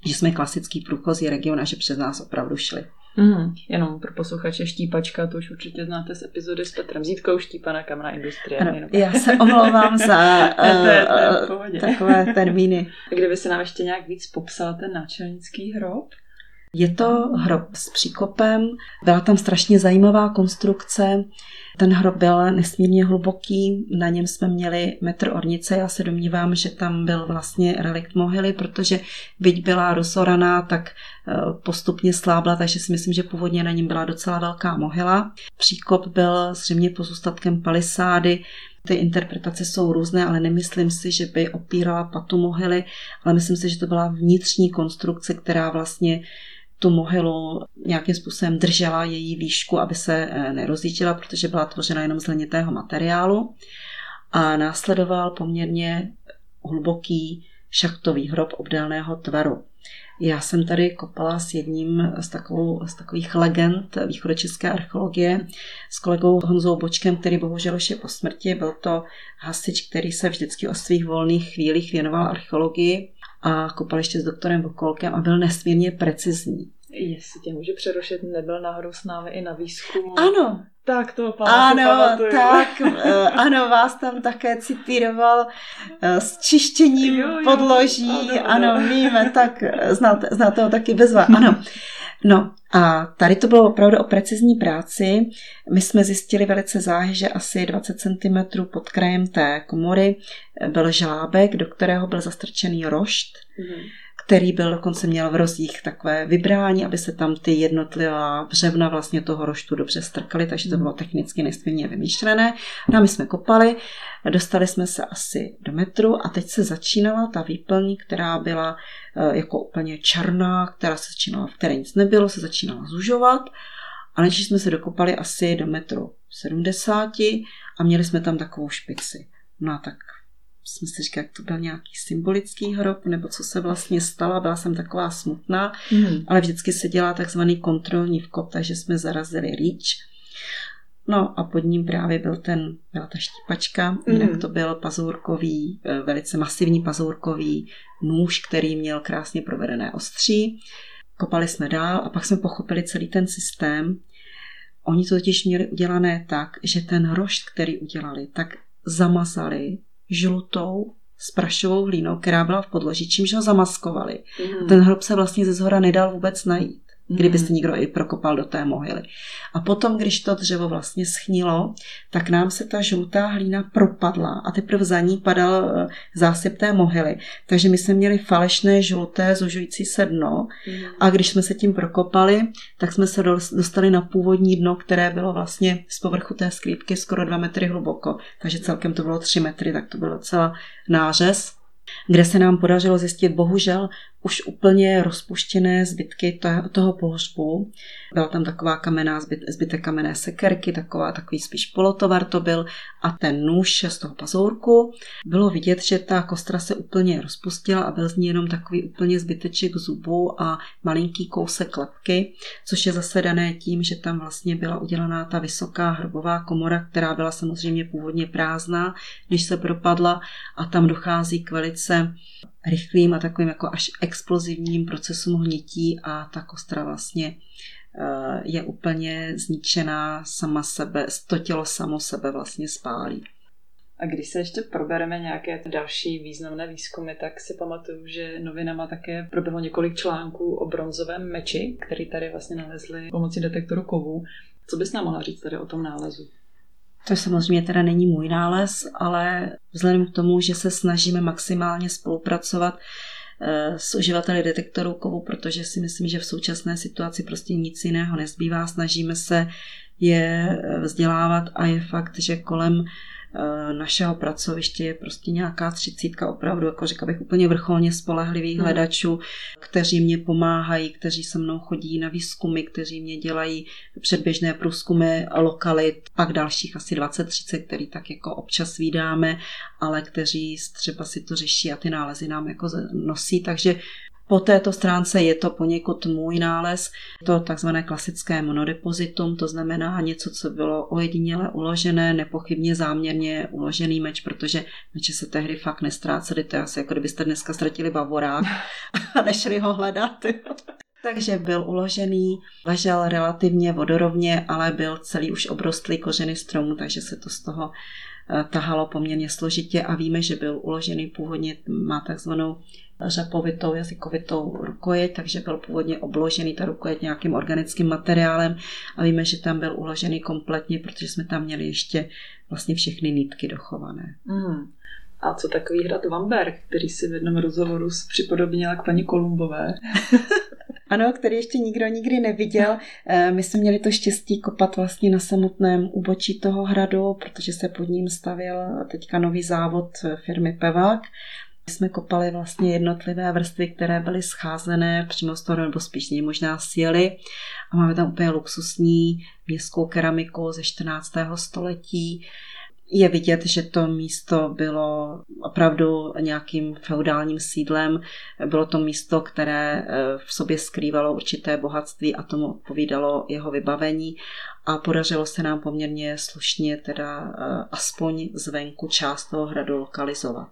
[0.05, 2.85] že jsme klasický průchozí region a že přes nás opravdu šli.
[3.17, 7.83] Mm, jenom pro posluchače štípačka, to už určitě znáte z epizody s Petrem Zítkou, štípaná
[7.83, 8.59] kamera industrie.
[8.59, 11.07] Ano, já se omlouvám za uh, to je,
[11.47, 12.91] to je takové termíny.
[13.09, 16.09] Kdyby se nám ještě nějak víc popsal ten náčelnický hrob?
[16.73, 18.69] Je to hrob s příkopem,
[19.03, 21.23] byla tam strašně zajímavá konstrukce.
[21.77, 25.77] Ten hrob byl nesmírně hluboký, na něm jsme měli metr ornice.
[25.77, 28.99] Já se domnívám, že tam byl vlastně relikt mohyly, protože
[29.39, 34.05] byť byla rozoraná, tak eh, postupně slábla, takže si myslím, že původně na něm byla
[34.05, 35.31] docela velká mohyla.
[35.57, 38.43] Příkop byl zřejmě pozůstatkem palisády,
[38.87, 42.83] ty interpretace jsou různé, ale nemyslím si, že by opírala patu mohyly,
[43.23, 46.21] ale myslím si, že to byla vnitřní konstrukce, která vlastně
[46.79, 52.19] tu mohylu nějakým způsobem držela její výšku, aby se eh, nerozítila, protože byla tvořena jenom
[52.19, 53.55] z hlinitého materiálu.
[54.31, 56.11] A následoval poměrně
[56.65, 59.63] hluboký šachtový hrob obdélného tvaru.
[60.21, 65.47] Já jsem tady kopala s jedním z, takovou, z takových legend východočeské archeologie
[65.89, 68.55] s kolegou Honzou Bočkem, který bohužel už je po smrti.
[68.55, 69.03] Byl to
[69.37, 74.61] hasič, který se vždycky o svých volných chvílích věnoval archeologii a kopal ještě s doktorem
[74.61, 76.71] Vokolkem a byl nesmírně precizní.
[76.91, 80.19] Jestli tě může přerušit, nebyl náhodou s námi i na výzkumu.
[80.19, 80.63] Ano.
[80.83, 82.31] Tak to Ano, pamatuju.
[82.31, 85.47] tak, eh, ano, vás tam také citíroval
[86.01, 88.89] eh, s čištěním Jo, jo, podloží, ano, ano, ano.
[88.89, 91.55] víme, tak eh, znáte, znáte ho taky bezva, ano.
[92.23, 95.25] No a tady to bylo opravdu o precizní práci.
[95.73, 100.15] My jsme zjistili velice záhy, že asi 20 cm pod krajem té komory
[100.67, 103.81] byl žlábek, do kterého byl zastrčený rošt, Mhm.
[104.29, 109.21] Který byl dokonce měl v rozích takové vybrání, aby se tam ty jednotlivá břevna vlastně
[109.21, 112.53] toho roštu dobře strkaly, takže to bylo technicky nesmírně vymýšlené.
[112.89, 113.75] No a my jsme kopali,
[114.29, 118.75] dostali jsme se asi do metru a teď se začínala ta výplň, která byla
[119.17, 123.41] eh, jako úplně černá, která se začínala, v které nic nebylo, se začínala zužovat
[124.15, 127.11] a než jsme se dokopali asi do metru 70
[127.79, 129.27] a měli jsme tam takovou špici.
[129.59, 129.95] No a tak
[130.65, 134.55] jsem si říkala, jak to byl nějaký symbolický hrob, nebo co se vlastně stalo, byla
[134.55, 136.23] jsem taková smutná, Mhm.
[136.27, 139.97] ale vždycky se dělá takzvaný kontrolní vkop, takže jsme zarazili rýč.
[141.07, 144.39] No a pod ním právě byl ten, byla ta štípačka, jinak Mhm.
[144.39, 147.71] to byl pazurkový, eh, velice masivní pazurkový
[148.03, 150.59] nůž, který měl krásně provedené ostří.
[151.17, 153.99] Kopali jsme dál a pak jsme pochopili celý ten systém.
[154.83, 158.47] Oni to totiž měli udělané tak, že ten rošt, který udělali, tak
[158.85, 159.77] zamazali
[160.09, 164.19] žlutou sprašovou hlínou, která byla v podloží, čímž ho zamaskovali.
[164.45, 164.67] Mhm.
[164.67, 167.17] Ten hrob se vlastně ze zhora nedal vůbec najít, Mhm.
[167.19, 169.01] kdybyste někdo i prokopal do té mohyly.
[169.53, 171.73] A potom, když to dřevo vlastně schnilo,
[172.09, 176.73] tak nám se ta žlutá hlína propadla a teprve za ní padal eh, zásyp té
[176.73, 177.17] mohyly.
[177.47, 180.85] Takže my jsme měli falešné žluté zužující se dno Mhm.
[180.99, 182.41] a když jsme se tím prokopali,
[182.77, 186.95] tak jsme se dos- dostali na původní dno, které bylo vlastně z povrchu té sklípky
[186.95, 188.17] skoro 2 metry hluboko.
[188.41, 190.53] Takže celkem to bylo 3 metry, tak to byl docela
[190.89, 191.59] nářez
[192.07, 193.89] kde se nám podařilo zjistit bohužel
[194.21, 197.71] už úplně rozpuštěné zbytky to- toho pohřbu.
[198.13, 202.65] Byla tam taková kamenná zbyt, zbytek kamenné sekerky, taková, takový spíš polotovar to byl
[203.01, 204.93] a ten nůž z toho pazourku.
[205.25, 209.19] Bylo vidět, že ta kostra se úplně rozpustila a byl z ní jenom takový úplně
[209.19, 212.33] zbyteček zubu a malinký kousek lepky,
[212.65, 217.15] což je zase dané tím, že tam vlastně byla udělaná ta vysoká hrobová komora, která
[217.15, 218.95] byla samozřejmě původně prázdná,
[219.27, 220.21] když se propadla
[220.57, 222.13] a tam dochází k velice
[222.67, 227.35] rychlým a takovým jako až explozivním procesům hnití a ta kostra vlastně
[227.99, 233.23] eh, je úplně zničená sama sebe, to tělo samo sebe vlastně spálí.
[233.99, 239.27] A když se ještě probereme nějaké další významné výzkumy, tak si pamatuju, že novinama také
[239.31, 244.23] proběhlo několik článků o bronzovém meči, který tady vlastně nalezli pomocí detektoru kovů.
[244.67, 246.29] Co bys nám mohla říct tady o tom nálezu?
[247.07, 252.79] To samozřejmě teda není můj nález, ale vzhledem k tomu, že se snažíme maximálně spolupracovat
[253.41, 258.17] eh, s uživateli detektorů kovu, protože si myslím, že v současné situaci prostě nic jiného
[258.17, 258.67] nezbývá.
[258.67, 259.47] Snažíme se
[259.99, 262.83] je eh, vzdělávat a je fakt, že kolem
[263.77, 268.63] našeho pracoviště je prostě nějaká třicítka opravdu, jako řekla bych, úplně vrcholně spolehlivých Mhm.
[268.65, 269.19] hledačů,
[269.59, 273.65] kteří mě pomáhají, kteří se mnou chodí na výzkumy, kteří mě dělají
[274.01, 279.39] předběžné průzkumy lokalit, pak dalších asi 20-30, který tak jako občas vydáme,
[279.79, 283.75] ale kteří třeba si to řeší a ty nálezy nám jako nosí, takže
[284.29, 286.91] po této stránce je to poněkud můj nález,
[287.25, 294.21] to takzvané klasické monodepozitum, to znamená něco, co bylo ojediněle uložené, nepochybně záměrně uložený meč,
[294.21, 298.45] protože meče se tehdy fakt nestrácely, to je asi jako kdybyste dneska ztratili bavorák
[299.15, 300.25] a nešli ho hledat.
[301.03, 307.15] Takže byl uložený, ležel relativně vodorovně, ale byl celý už obrostlý kořeny stromu, takže se
[307.15, 312.57] to z toho eh, tahalo poměrně složitě a víme, že byl uložený původně, má takzvanou
[313.07, 318.55] řapovitou, jazykovitou rukojeť, takže byl původně obložený ta rukojeť nějakým organickým materiálem
[318.97, 322.09] a víme, že tam byl uložený kompletně, protože jsme tam měli ještě
[322.49, 324.15] vlastně všechny nitky dochované.
[324.25, 324.71] Mm.
[325.21, 329.73] A co takový hrad Vamberg, který si v jednom rozhovoru připodobnila k paní Kolumbové?
[330.89, 332.77] Ano, který ještě nikdo nikdy neviděl.
[333.07, 337.69] Eh, my jsme měli to štěstí kopat vlastně na samotném úbočí toho hradu, protože se
[337.69, 338.55] pod ním stavil
[338.91, 339.91] teďka nový závod
[340.25, 341.01] firmy Pevák.
[341.69, 346.57] Jsme kopali vlastně jednotlivé vrstvy, které byly scházené přímo z toho, nebo spíš něj možná
[346.57, 347.17] sjeli.
[347.71, 351.11] A máme tam úplně luxusní městskou keramiku ze 14.
[351.35, 352.25] století
[352.91, 358.01] je vidět, že to místo bylo opravdu nějakým feudálním sídlem.
[358.45, 364.15] Bylo to místo, které eh, v sobě skrývalo určité bohatství a tomu odpovídalo jeho vybavení
[364.65, 370.49] a podařilo se nám poměrně slušně teda eh, aspoň zvenku část toho hradu lokalizovat.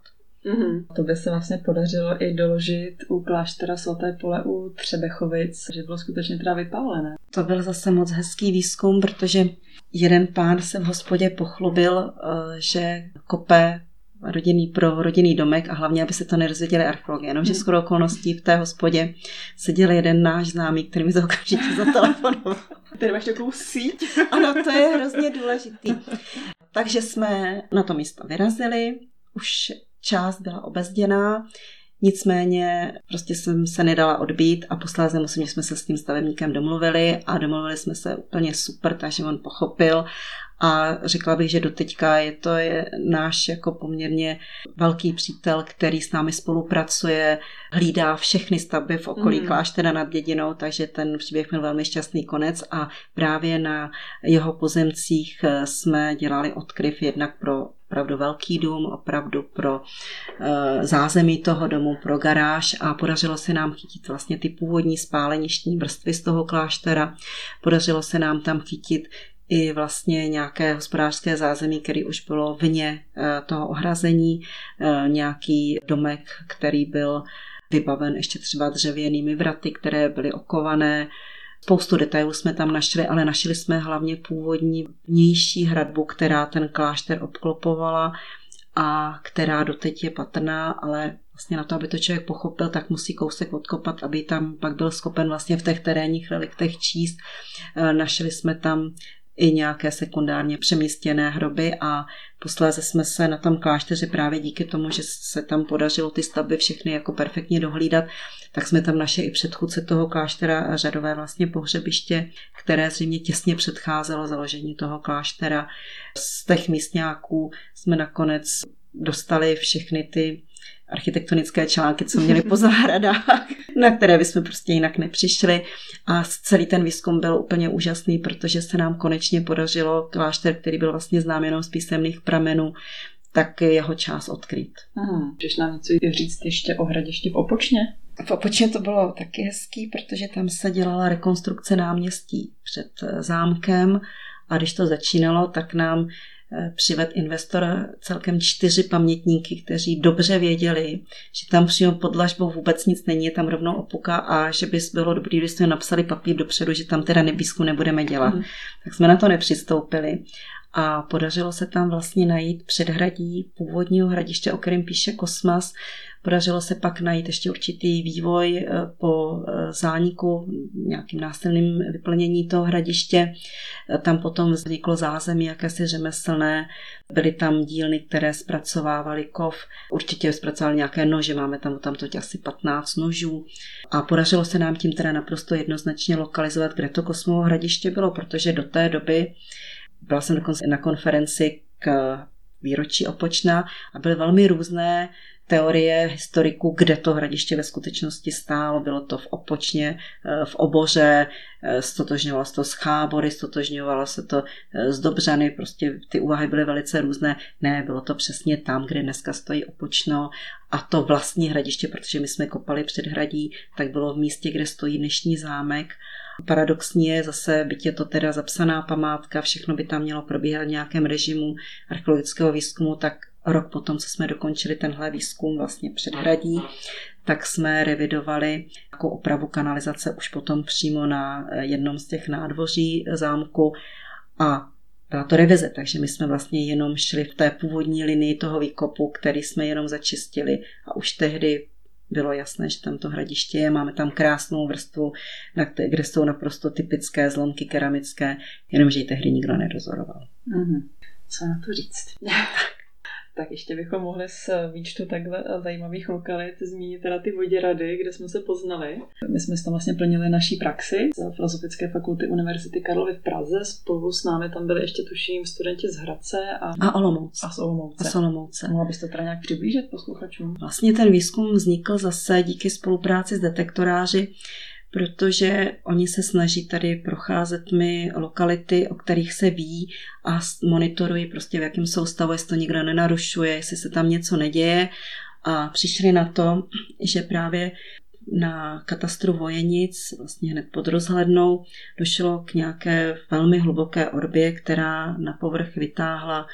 [0.48, 0.86] Mm-hmm.
[0.96, 5.98] To by se vlastně podařilo i doložit u kláštera svaté pole u Třebechovic, že bylo
[5.98, 7.16] skutečně teda vypálené.
[7.32, 9.46] To byl zase moc hezký výzkum, protože
[9.94, 13.82] jeden pán se v hospodě pochlubil, eh, že kope
[14.22, 17.28] rodinný, pro rodinný domek a hlavně, aby se to nerozvěděli archeologi.
[17.28, 17.60] Jenomže hmm.
[17.60, 19.14] skoro okolností v té hospodě
[19.58, 22.56] seděl jeden náš známý, který mi to okamžitě zatelefonoval.
[23.00, 24.04] Tady máš takovou síť.
[24.32, 25.96] Ano, to je hrozně důležitý.
[26.74, 29.00] Takže jsme na to místo vyrazili,
[29.34, 29.72] už
[30.08, 31.48] část byla obezděná,
[32.02, 36.54] Nicméně prostě jsem se nedala odbít a posléze musím, že jsme se s tím stavebníkem
[36.54, 40.06] domluvili a domluvili jsme se úplně super, takže on pochopil
[40.60, 44.39] a řekla bych, že doteďka je to je náš jako poměrně
[44.78, 47.39] velký přítel, který s námi spolupracuje,
[47.72, 49.48] hlídá všechny stavby v okolí mm.
[49.48, 53.91] kláštera nad Dědinou, takže ten příběh měl velmi šťastný konec a právě na
[54.24, 59.82] jeho pozemcích jsme dělali odkryv jednak pro opravdu velký dům, opravdu pro
[60.39, 65.78] e, zázemí toho domu, pro garáž a podařilo se nám chytit vlastně ty původní spáleništní
[65.78, 67.15] vrstvy z toho kláštera.
[67.63, 69.08] Podařilo se nám tam chytit
[69.50, 74.42] i vlastně nějaké hospodářské zázemí, který už bylo vně e, toho ohrazení,
[74.80, 77.24] e, nějaký domek, který byl
[77.72, 81.08] vybaven ještě třeba dřevěnými vraty, které byly okované,
[81.62, 87.24] Spoustu detailů jsme tam našli, ale našli jsme hlavně původní vnější hradbu, která ten klášter
[87.24, 88.14] obklopovala
[88.76, 93.14] a která doteď je patrná, ale vlastně na to, aby to člověk pochopil, tak musí
[93.14, 97.18] kousek odkopat, aby tam pak byl schopen vlastně v těch terénních reliktech číst.
[97.76, 98.94] E, našli jsme tam
[99.38, 102.06] i nějaké sekundárně přemístěné hroby a
[102.39, 106.58] posléze jsme se na tom klášteře právě díky tomu, že se tam podařilo ty stavby
[106.58, 108.06] všechny jako perfektně dohlídat,
[108.52, 112.30] tak jsme tam našli i předchůdce toho kláštera řadové vlastně pohřebiště,
[112.63, 115.67] které zřejmě těsně předcházelo založení toho kláštera.
[116.17, 118.62] Z těch místňáků jsme nakonec
[118.93, 120.43] dostali všechny ty
[120.89, 125.63] architektonické články, co měli po zahradách, na které bychom prostě jinak nepřišli.
[126.06, 130.91] A celý ten výzkum byl úplně úžasný, protože se nám konečně podařilo klášter, který byl
[130.91, 132.73] vlastně znám jenom z písemných pramenů,
[133.32, 134.71] tak jeho čas odkryt.
[135.34, 137.80] Můžeš nám něco říct ještě o hradišti v Opočně?
[138.26, 144.02] V Opočně to bylo taky hezký, protože tam se dělala rekonstrukce náměstí před eh, zámkem
[144.50, 146.08] a když to začínalo, tak nám
[146.76, 151.00] přived investor celkem čtyři pamětníky, kteří dobře věděli,
[151.34, 154.80] že tam přímo pod dlažbou vůbec nic není, je tam rovnou opuka a že by
[154.94, 158.34] bylo dobrý, když jsme napsali papír dopředu, že tam teda nebízku nebudeme dělat.
[158.36, 158.44] Mm.
[158.84, 160.20] Tak jsme na to nepřistoupili
[160.80, 165.74] a podařilo se tam vlastně najít předhradí původního hradiště, o kterém píše Kosmas.
[166.22, 172.63] Podařilo se pak najít ještě určitý vývoj eh, po eh, zániku, nějakým násilným vyplnění toho
[172.63, 173.34] hradiště.
[173.90, 176.66] Eh, tam potom vzniklo zázemí jakési řemeslné,
[177.13, 179.56] byly tam dílny, které zpracovávaly kov,
[179.92, 183.46] určitě zpracovali nějaké nože, máme tam tam to asi 15 nožů
[183.92, 188.54] a podařilo se nám tím teda naprosto jednoznačně lokalizovat, kde to kosmovo hradiště bylo, protože
[188.54, 189.34] do té doby
[190.02, 192.18] byla jsem dokonce na konferenci k
[192.62, 195.10] výročí Opočna a byly velmi různé
[195.48, 198.80] teorie historiků, kde to hradiště ve skutečnosti stálo.
[198.80, 201.28] Bylo to v Opočně, eh, v Oboře,
[201.63, 204.44] eh, stotožňovalo se to s Chábory, stotožňovalo se to
[204.74, 207.36] eh, s Dobřany, prostě ty úvahy byly velice různé.
[207.62, 210.30] Ne, bylo to přesně tam, kde dneska stojí Opočno
[210.72, 214.65] a to vlastní hradiště, protože my jsme kopali před hradí, tak bylo v místě, kde
[214.65, 215.94] stojí dnešní zámek.
[216.46, 220.68] Paradoxní je zase, byť je to teda zapsaná památka, všechno by tam mělo probíhat v
[220.68, 221.56] nějakém režimu
[221.90, 226.62] archeologického výzkumu, tak rok potom, co jsme dokončili tenhle výzkum vlastně předhradí,
[227.26, 233.74] tak jsme revidovali jako opravu kanalizace už potom přímo na jednom z těch nádvoří zámku.
[234.40, 234.70] A
[235.10, 239.10] byla to revize, takže my jsme vlastně jenom šli v té původní linii toho výkopu,
[239.10, 241.68] který jsme jenom začistili a už tehdy
[242.10, 245.12] bylo jasné, že tam to hradiště je, máme tam krásnou vrstvu,
[245.90, 248.38] kde jsou naprosto typické zlomky keramické,
[248.72, 250.28] jenomže ji tehdy nikdo nedozoroval.
[250.58, 250.90] Mm-hmm.
[251.28, 252.06] Co na to říct?
[253.38, 258.29] Tak ještě bychom mohli z výčtu takhle zajímavých lokalit zmínit teda ty Voděrady, kde jsme
[258.29, 259.02] se poznali.
[259.33, 263.65] My jsme tam vlastně plnili naší praxi z Filozofické fakulty Univerzity Karlovy v Praze.
[263.65, 267.44] Spolu s námi tam byli ještě tuším studenti z Hradce a, a Olomouc.
[267.44, 268.08] A z Olomouce.
[268.08, 268.67] A z Olomouce.
[268.67, 270.54] Mohla byste teda nějak přiblížit posluchačům?
[270.60, 274.27] Vlastně ten výzkum vznikl zase díky spolupráci s detektoráři
[274.92, 279.94] protože oni se snaží tady procházet mi lokality, o kterých se ví
[280.25, 284.90] a monitorují prostě v jakém soustavu, jestli to nikdo nenarušuje, jestli se tam něco neděje.
[285.44, 286.63] A přišli na to,
[287.02, 287.71] že právě
[288.31, 291.63] na katastru Vojenic, vlastně hned pod rozhlednou,
[292.00, 296.48] došlo k nějaké velmi hluboké orbě, která na povrch vytáhla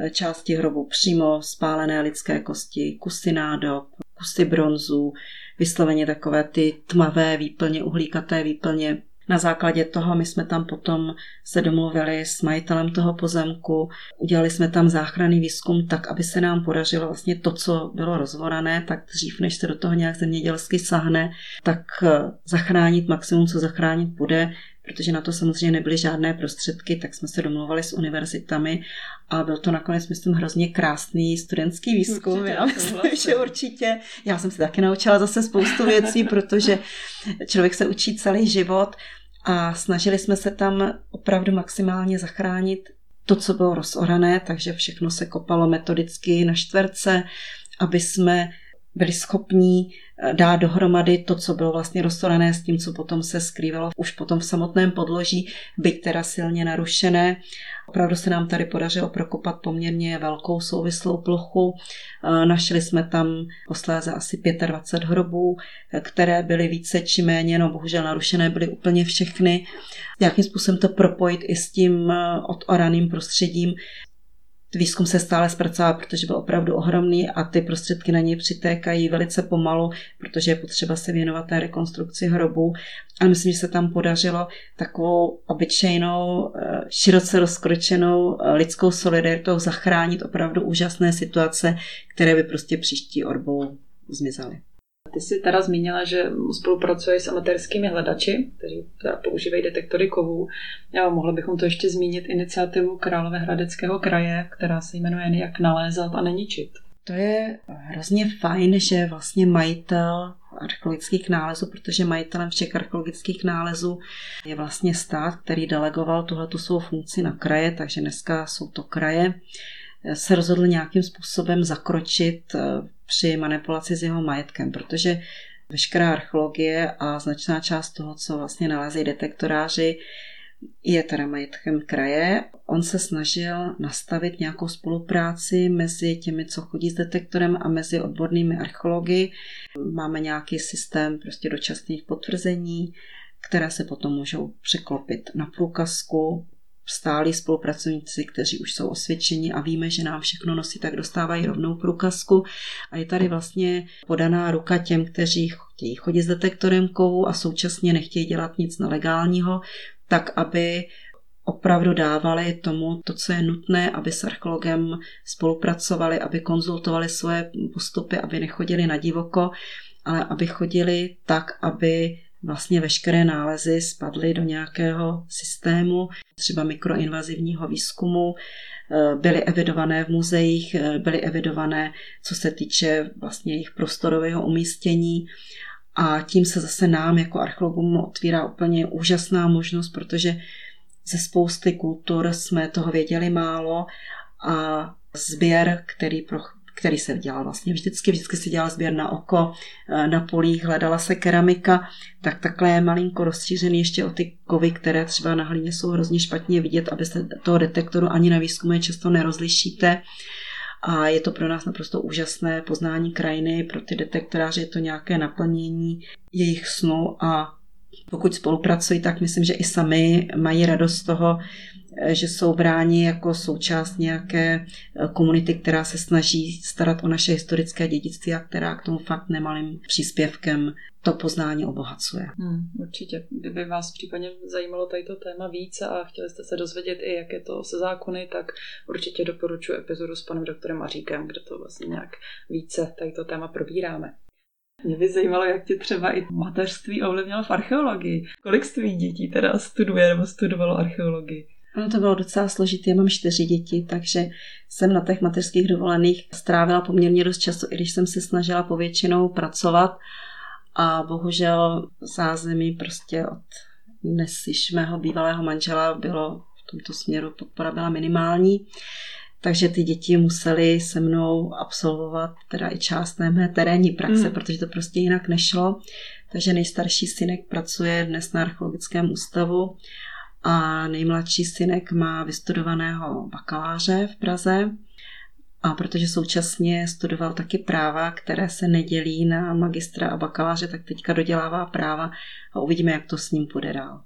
[0.00, 5.12] eh, části hrobu přímo spálené lidské kosti, kusy nádob, kusy bronzu,
[5.60, 9.02] vysloveně takové ty tmavé výplně, uhlíkaté výplně.
[9.28, 13.88] Na základě toho my jsme tam potom se domluvili s majitelem toho pozemku,
[14.18, 18.84] udělali jsme tam záchranný výzkum tak, aby se nám podařilo vlastně to, co bylo rozvorané,
[18.88, 21.30] tak dřív, než se do toho nějak zemědělsky sahne,
[21.62, 21.82] tak
[22.44, 24.52] zachránit maximum, co zachránit bude,
[24.92, 28.82] protože na to samozřejmě nebyly žádné prostředky, tak jsme se domluvali s univerzitami
[29.28, 32.32] a byl to nakonec, myslím, hrozně krásný studentský výzkum.
[32.32, 33.98] Určitě, já myslím, že určitě.
[34.24, 36.78] Já jsem se taky naučila zase spoustu věcí, protože
[37.46, 38.96] člověk se učí celý život
[39.44, 42.88] a snažili jsme se tam opravdu maximálně zachránit
[43.26, 47.22] to, co bylo rozorané, takže všechno se kopalo metodicky na čtverce,
[47.80, 48.48] aby jsme
[48.94, 49.90] byli schopní
[50.22, 54.10] eh, dát dohromady to, co bylo vlastně roztorané s tím, co potom se skrývalo už
[54.10, 57.36] potom v samotném podloží, byť teda silně narušené.
[57.88, 61.74] Opravdu se nám tady podařilo prokopat poměrně velkou souvislou plochu.
[62.24, 63.26] Eh, našli jsme tam
[63.68, 65.56] posléze asi 25 hrobů,
[65.92, 69.66] eh, které byly více či méně, no bohužel narušené byly úplně všechny.
[70.20, 72.12] Jakým způsobem to propojit i s tím
[72.48, 73.74] odoraným prostředím,
[74.74, 79.42] výzkum se stále zpracová, protože byl opravdu ohromný a ty prostředky na něj přitékají velice
[79.42, 82.72] pomalu, protože je potřeba se věnovat té rekonstrukci hrobu.
[83.20, 90.22] A myslím, že se tam podařilo takovou obyčejnou, eh, široce rozkročenou eh, lidskou solidaritou zachránit
[90.22, 91.76] opravdu úžasné situace,
[92.14, 94.60] které by prostě příští orbou zmizely.
[95.12, 96.30] Ty jsi teda zmínila, že
[96.60, 98.86] spolupracuješ s amatérskými hledači, kteří
[99.24, 100.48] používají detektory kovů.
[100.92, 106.20] Já mohli bychom to ještě zmínit iniciativu Královéhradeckého kraje, která se jmenuje Jak nalézat a
[106.20, 106.70] neničit.
[107.04, 113.98] To je hrozně fajn, že vlastně majitel archeologických nálezů, protože majitelem všech archeologických nálezů
[114.46, 119.34] je vlastně stát, který delegoval tuhletu svou funkci na kraje, takže dneska jsou to kraje
[120.14, 122.60] se rozhodl nějakým způsobem zakročit eh,
[123.10, 125.22] při manipulaci s jeho majetkem, protože
[125.68, 129.98] veškerá archeologie a značná část toho, co vlastně nalezejí detektoráři,
[130.84, 132.44] je teda majetkem kraje.
[132.66, 138.56] On se snažil nastavit nějakou spolupráci mezi těmi, co chodí s detektorem a mezi odbornými
[138.56, 139.30] archeology.
[139.92, 142.92] Máme nějaký systém prostě dočasných potvrzení,
[143.48, 146.46] které se potom můžou překlopit na průkazku
[146.90, 151.74] stálí spolupracovníci, kteří už jsou osvědčeni a víme, že nám všechno nosí, tak dostávají rovnou
[151.74, 152.42] průkazku.
[152.90, 157.92] A je tady vlastně podaná ruka těm, kteří chtějí chodit s detektorem kovu a současně
[157.92, 159.60] nechtějí dělat nic nelegálního,
[160.08, 160.84] tak aby
[161.44, 168.18] opravdu dávali tomu to, co je nutné, aby s archeologem spolupracovali, aby konzultovali svoje postupy,
[168.18, 169.50] aby nechodili na divoko,
[170.04, 178.34] ale aby chodili tak, aby vlastně veškeré nálezy spadly do nějakého systému, třeba mikroinvazivního výzkumu,
[178.34, 185.26] eh, byly evidované v muzeích, eh, byly evidované, co se týče vlastně jejich prostorového umístění.
[185.94, 190.36] A tím se zase nám jako archeologům otvírá úplně úžasná možnost, protože
[191.06, 193.86] ze spousty kultur jsme toho věděli málo
[194.48, 196.22] a sběr, který
[196.74, 199.52] který se dělal vlastně vždycky, vždycky se dělal sběr na oko,
[199.88, 201.88] eh, na polích, hledala se keramika,
[202.20, 206.20] tak takhle je malinko rozšířený ještě o ty kovy, které třeba na hlíně jsou hrozně
[206.20, 210.02] špatně vidět, abyste toho detektoru ani na výzkumu často nerozlišíte.
[210.82, 215.18] A je to pro nás naprosto úžasné poznání krajiny, pro ty detektoráře je to nějaké
[215.18, 216.00] naplnění
[216.32, 217.54] jejich snu a
[218.10, 221.38] pokud spolupracují, tak myslím, že i sami mají radost z toho,
[222.08, 224.66] že jsou bráni jako součást nějaké
[225.12, 229.80] komunity, která se snaží starat o naše historické dědictví a která k tomu fakt nemalým
[229.88, 232.26] příspěvkem to poznání obohacuje.
[232.38, 233.26] Hmm, určitě.
[233.30, 237.32] Kdyby vás případně zajímalo tady to téma více a chtěli jste se dozvědět i, jak
[237.32, 238.52] je to se zákony, tak
[238.88, 242.10] určitě doporučuji epizodu s panem doktorem Maříkem, kde to vlastně nějak
[242.50, 244.14] více tady to téma probíráme.
[244.84, 248.24] Mě by zajímalo, jak tě třeba i mateřství ovlivnilo v archeologii.
[248.42, 251.48] Kolik z tvých dětí teda studuje nebo studovalo archeologii?
[251.76, 254.26] Ono to bylo docela složité, já mám čtyři děti, takže
[254.68, 259.28] jsem na těch mateřských dovolených strávila poměrně dost času, i když jsem se snažila povětšinou
[259.28, 259.98] pracovat
[260.74, 263.42] a bohužel zázemí prostě od
[264.04, 268.66] dnes již mého bývalého manžela bylo v tomto směru podpora byla minimální.
[269.42, 274.34] Takže ty děti musely se mnou absolvovat teda i část mé terénní praxe, mm.
[274.34, 275.78] protože to prostě jinak nešlo.
[276.32, 279.76] Takže nejstarší synek pracuje dnes na archeologickém ústavu
[280.42, 284.70] a nejmladší synek má vystudovaného bakaláře v Praze.
[285.62, 291.12] A protože současně studoval taky práva, které se nedělí na magistra a bakaláře, tak teďka
[291.12, 292.10] dodělává práva
[292.52, 294.04] a uvidíme, jak to s ním půjde dál.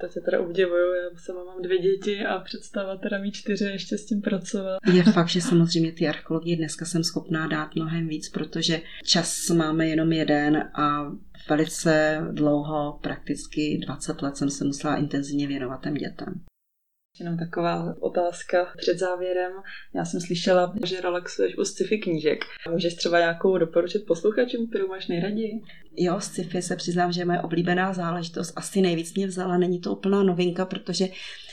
[0.00, 3.98] To se teda obdivuju, já sama mám dvě děti a představa teda mít čtyři ještě
[3.98, 4.78] s tím pracovat.
[4.92, 9.86] Je fakt, že samozřejmě ty archeologie dneska jsem schopná dát mnohem víc, protože čas máme
[9.86, 11.12] jenom jeden a
[11.48, 16.40] velice dlouho, prakticky 20 let jsem se musela intenzivně věnovat těm dětem.
[17.20, 19.52] Jenom taková otázka před závěrem.
[19.94, 22.44] Já jsem slyšela, že relaxuješ u sci-fi knížek.
[22.70, 25.60] Můžeš třeba nějakou doporučit posluchačům, kterou máš nejraději?
[25.96, 28.52] Jo, sci-fi se přiznám, že je moje oblíbená záležitost.
[28.56, 31.08] Asi nejvíc mě vzala, není to úplná novinka, protože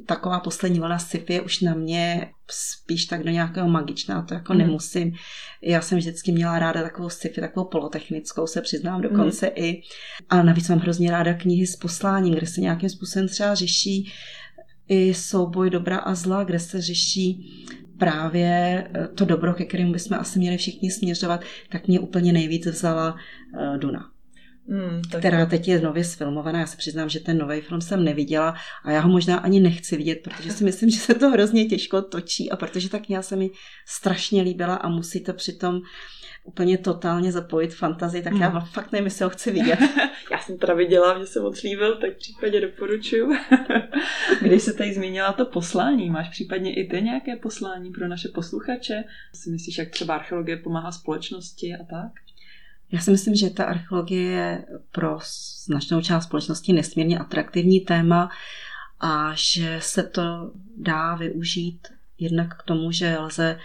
[0.05, 4.53] taková poslední vlna sci-fi je už na mě spíš tak do nějakého magičná, to jako
[4.53, 4.59] mm.
[4.59, 5.13] nemusím.
[5.61, 9.51] Já jsem vždycky měla ráda takovou sci-fi, takovou polotechnickou, se přiznám dokonce mm.
[9.55, 9.81] i.
[10.29, 14.11] A navíc mám hrozně ráda knihy s posláním, kde se nějakým způsobem třeba řeší
[14.87, 17.53] i souboj dobra a zla, kde se řeší
[17.97, 18.47] právě
[18.93, 23.13] eh, to dobro, ke kterému bychom asi měli všichni směřovat, tak mě úplně nejvíc vzala
[23.13, 24.11] uh, Duna.
[24.67, 25.19] Mm, tak...
[25.19, 26.59] která teď je nově sfilmovaná.
[26.59, 29.97] Já se přiznám, že ten nový film jsem neviděla a já ho možná ani nechci
[29.97, 33.35] vidět, protože si myslím, že se to hrozně těžko točí a protože ta kniha se
[33.35, 33.49] mi
[33.87, 35.81] strašně líbila a musí to přitom
[36.47, 38.61] úplně totálně zapojit fantazii, tak já hmm.
[38.61, 39.79] fakt nevím, jestli ho chci vidět.
[40.31, 43.35] já jsem teda viděla, že se moc líbil, tak v případě doporučuju.
[44.41, 49.03] Když se tady zmínila to poslání, máš případně i ty nějaké poslání pro naše posluchače?
[49.33, 52.11] Si myslíš, jak třeba archeologie pomáhá společnosti a tak?
[52.91, 55.19] Já si myslím, že ta archeologie je pro
[55.65, 58.29] značnou část společnosti nesmírně atraktivní téma
[58.99, 61.87] a že se to dá využít
[62.19, 63.59] jednak k tomu, že lze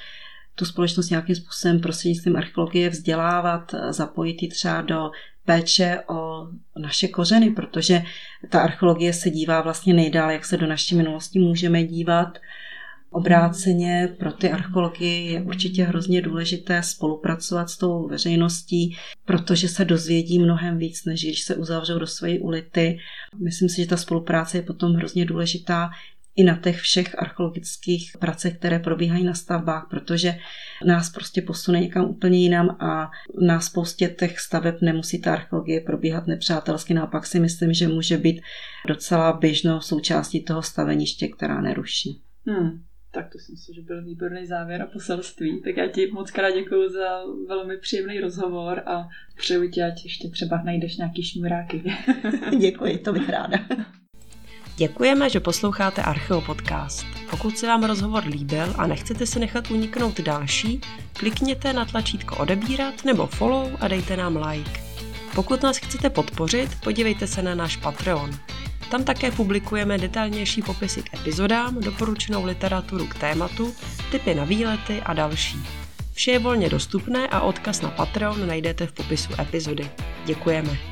[0.55, 5.11] tu společnost nějakým způsobem prostřednictvím archeologie vzdělávat, zapojit ji třeba do
[5.44, 6.48] péče o
[6.78, 8.03] naše kořeny, protože
[8.48, 12.38] ta archeologie se dívá vlastně nejdál, jak se do naší minulosti můžeme dívat.
[13.11, 20.38] Obráceně pro ty archeology je určitě hrozně důležité spolupracovat s tou veřejností, protože se dozvědí
[20.38, 22.98] mnohem víc, než když se uzavřou do své ulity.
[23.38, 25.90] Myslím si, že ta spolupráce je potom hrozně důležitá
[26.37, 30.35] i na těch všech archeologických pracech, které probíhají na stavbách, protože
[30.85, 33.11] nás prostě posune někam úplně jinam a
[33.47, 36.95] na spoustě těch staveb nemusí ta archeologie probíhat nepřátelsky.
[36.95, 38.43] Naopak si myslím, že může být
[38.89, 42.22] docela běžnou součástí toho staveniště, která neruší.
[42.47, 42.83] Hmm.
[43.14, 45.62] Tak to si myslím, že byl výborný závěr a poselství.
[45.62, 50.28] Tak já ti moc krát děkuji za velmi příjemný rozhovor a přeju ti, ať ještě
[50.28, 51.83] třeba najdeš nějaký šňuráky.
[52.59, 53.59] děkuji, to bych ráda.
[54.76, 57.06] Děkujeme, že posloucháte Archeo Podcast.
[57.30, 60.80] Pokud se vám rozhovor líbil a nechcete si nechat uniknout další,
[61.12, 64.80] klikněte na tlačítko odebírat nebo follow a dejte nám like.
[65.34, 68.30] Pokud nás chcete podpořit, podívejte se na náš Patreon.
[68.90, 73.74] Tam také publikujeme detailnější popisy k epizodám, doporučenou literaturu k tématu,
[74.10, 75.58] typy na výlety a další.
[76.12, 79.90] Vše je volně dostupné a odkaz na Patreon najdete v popisu epizody.
[80.24, 80.91] Děkujeme.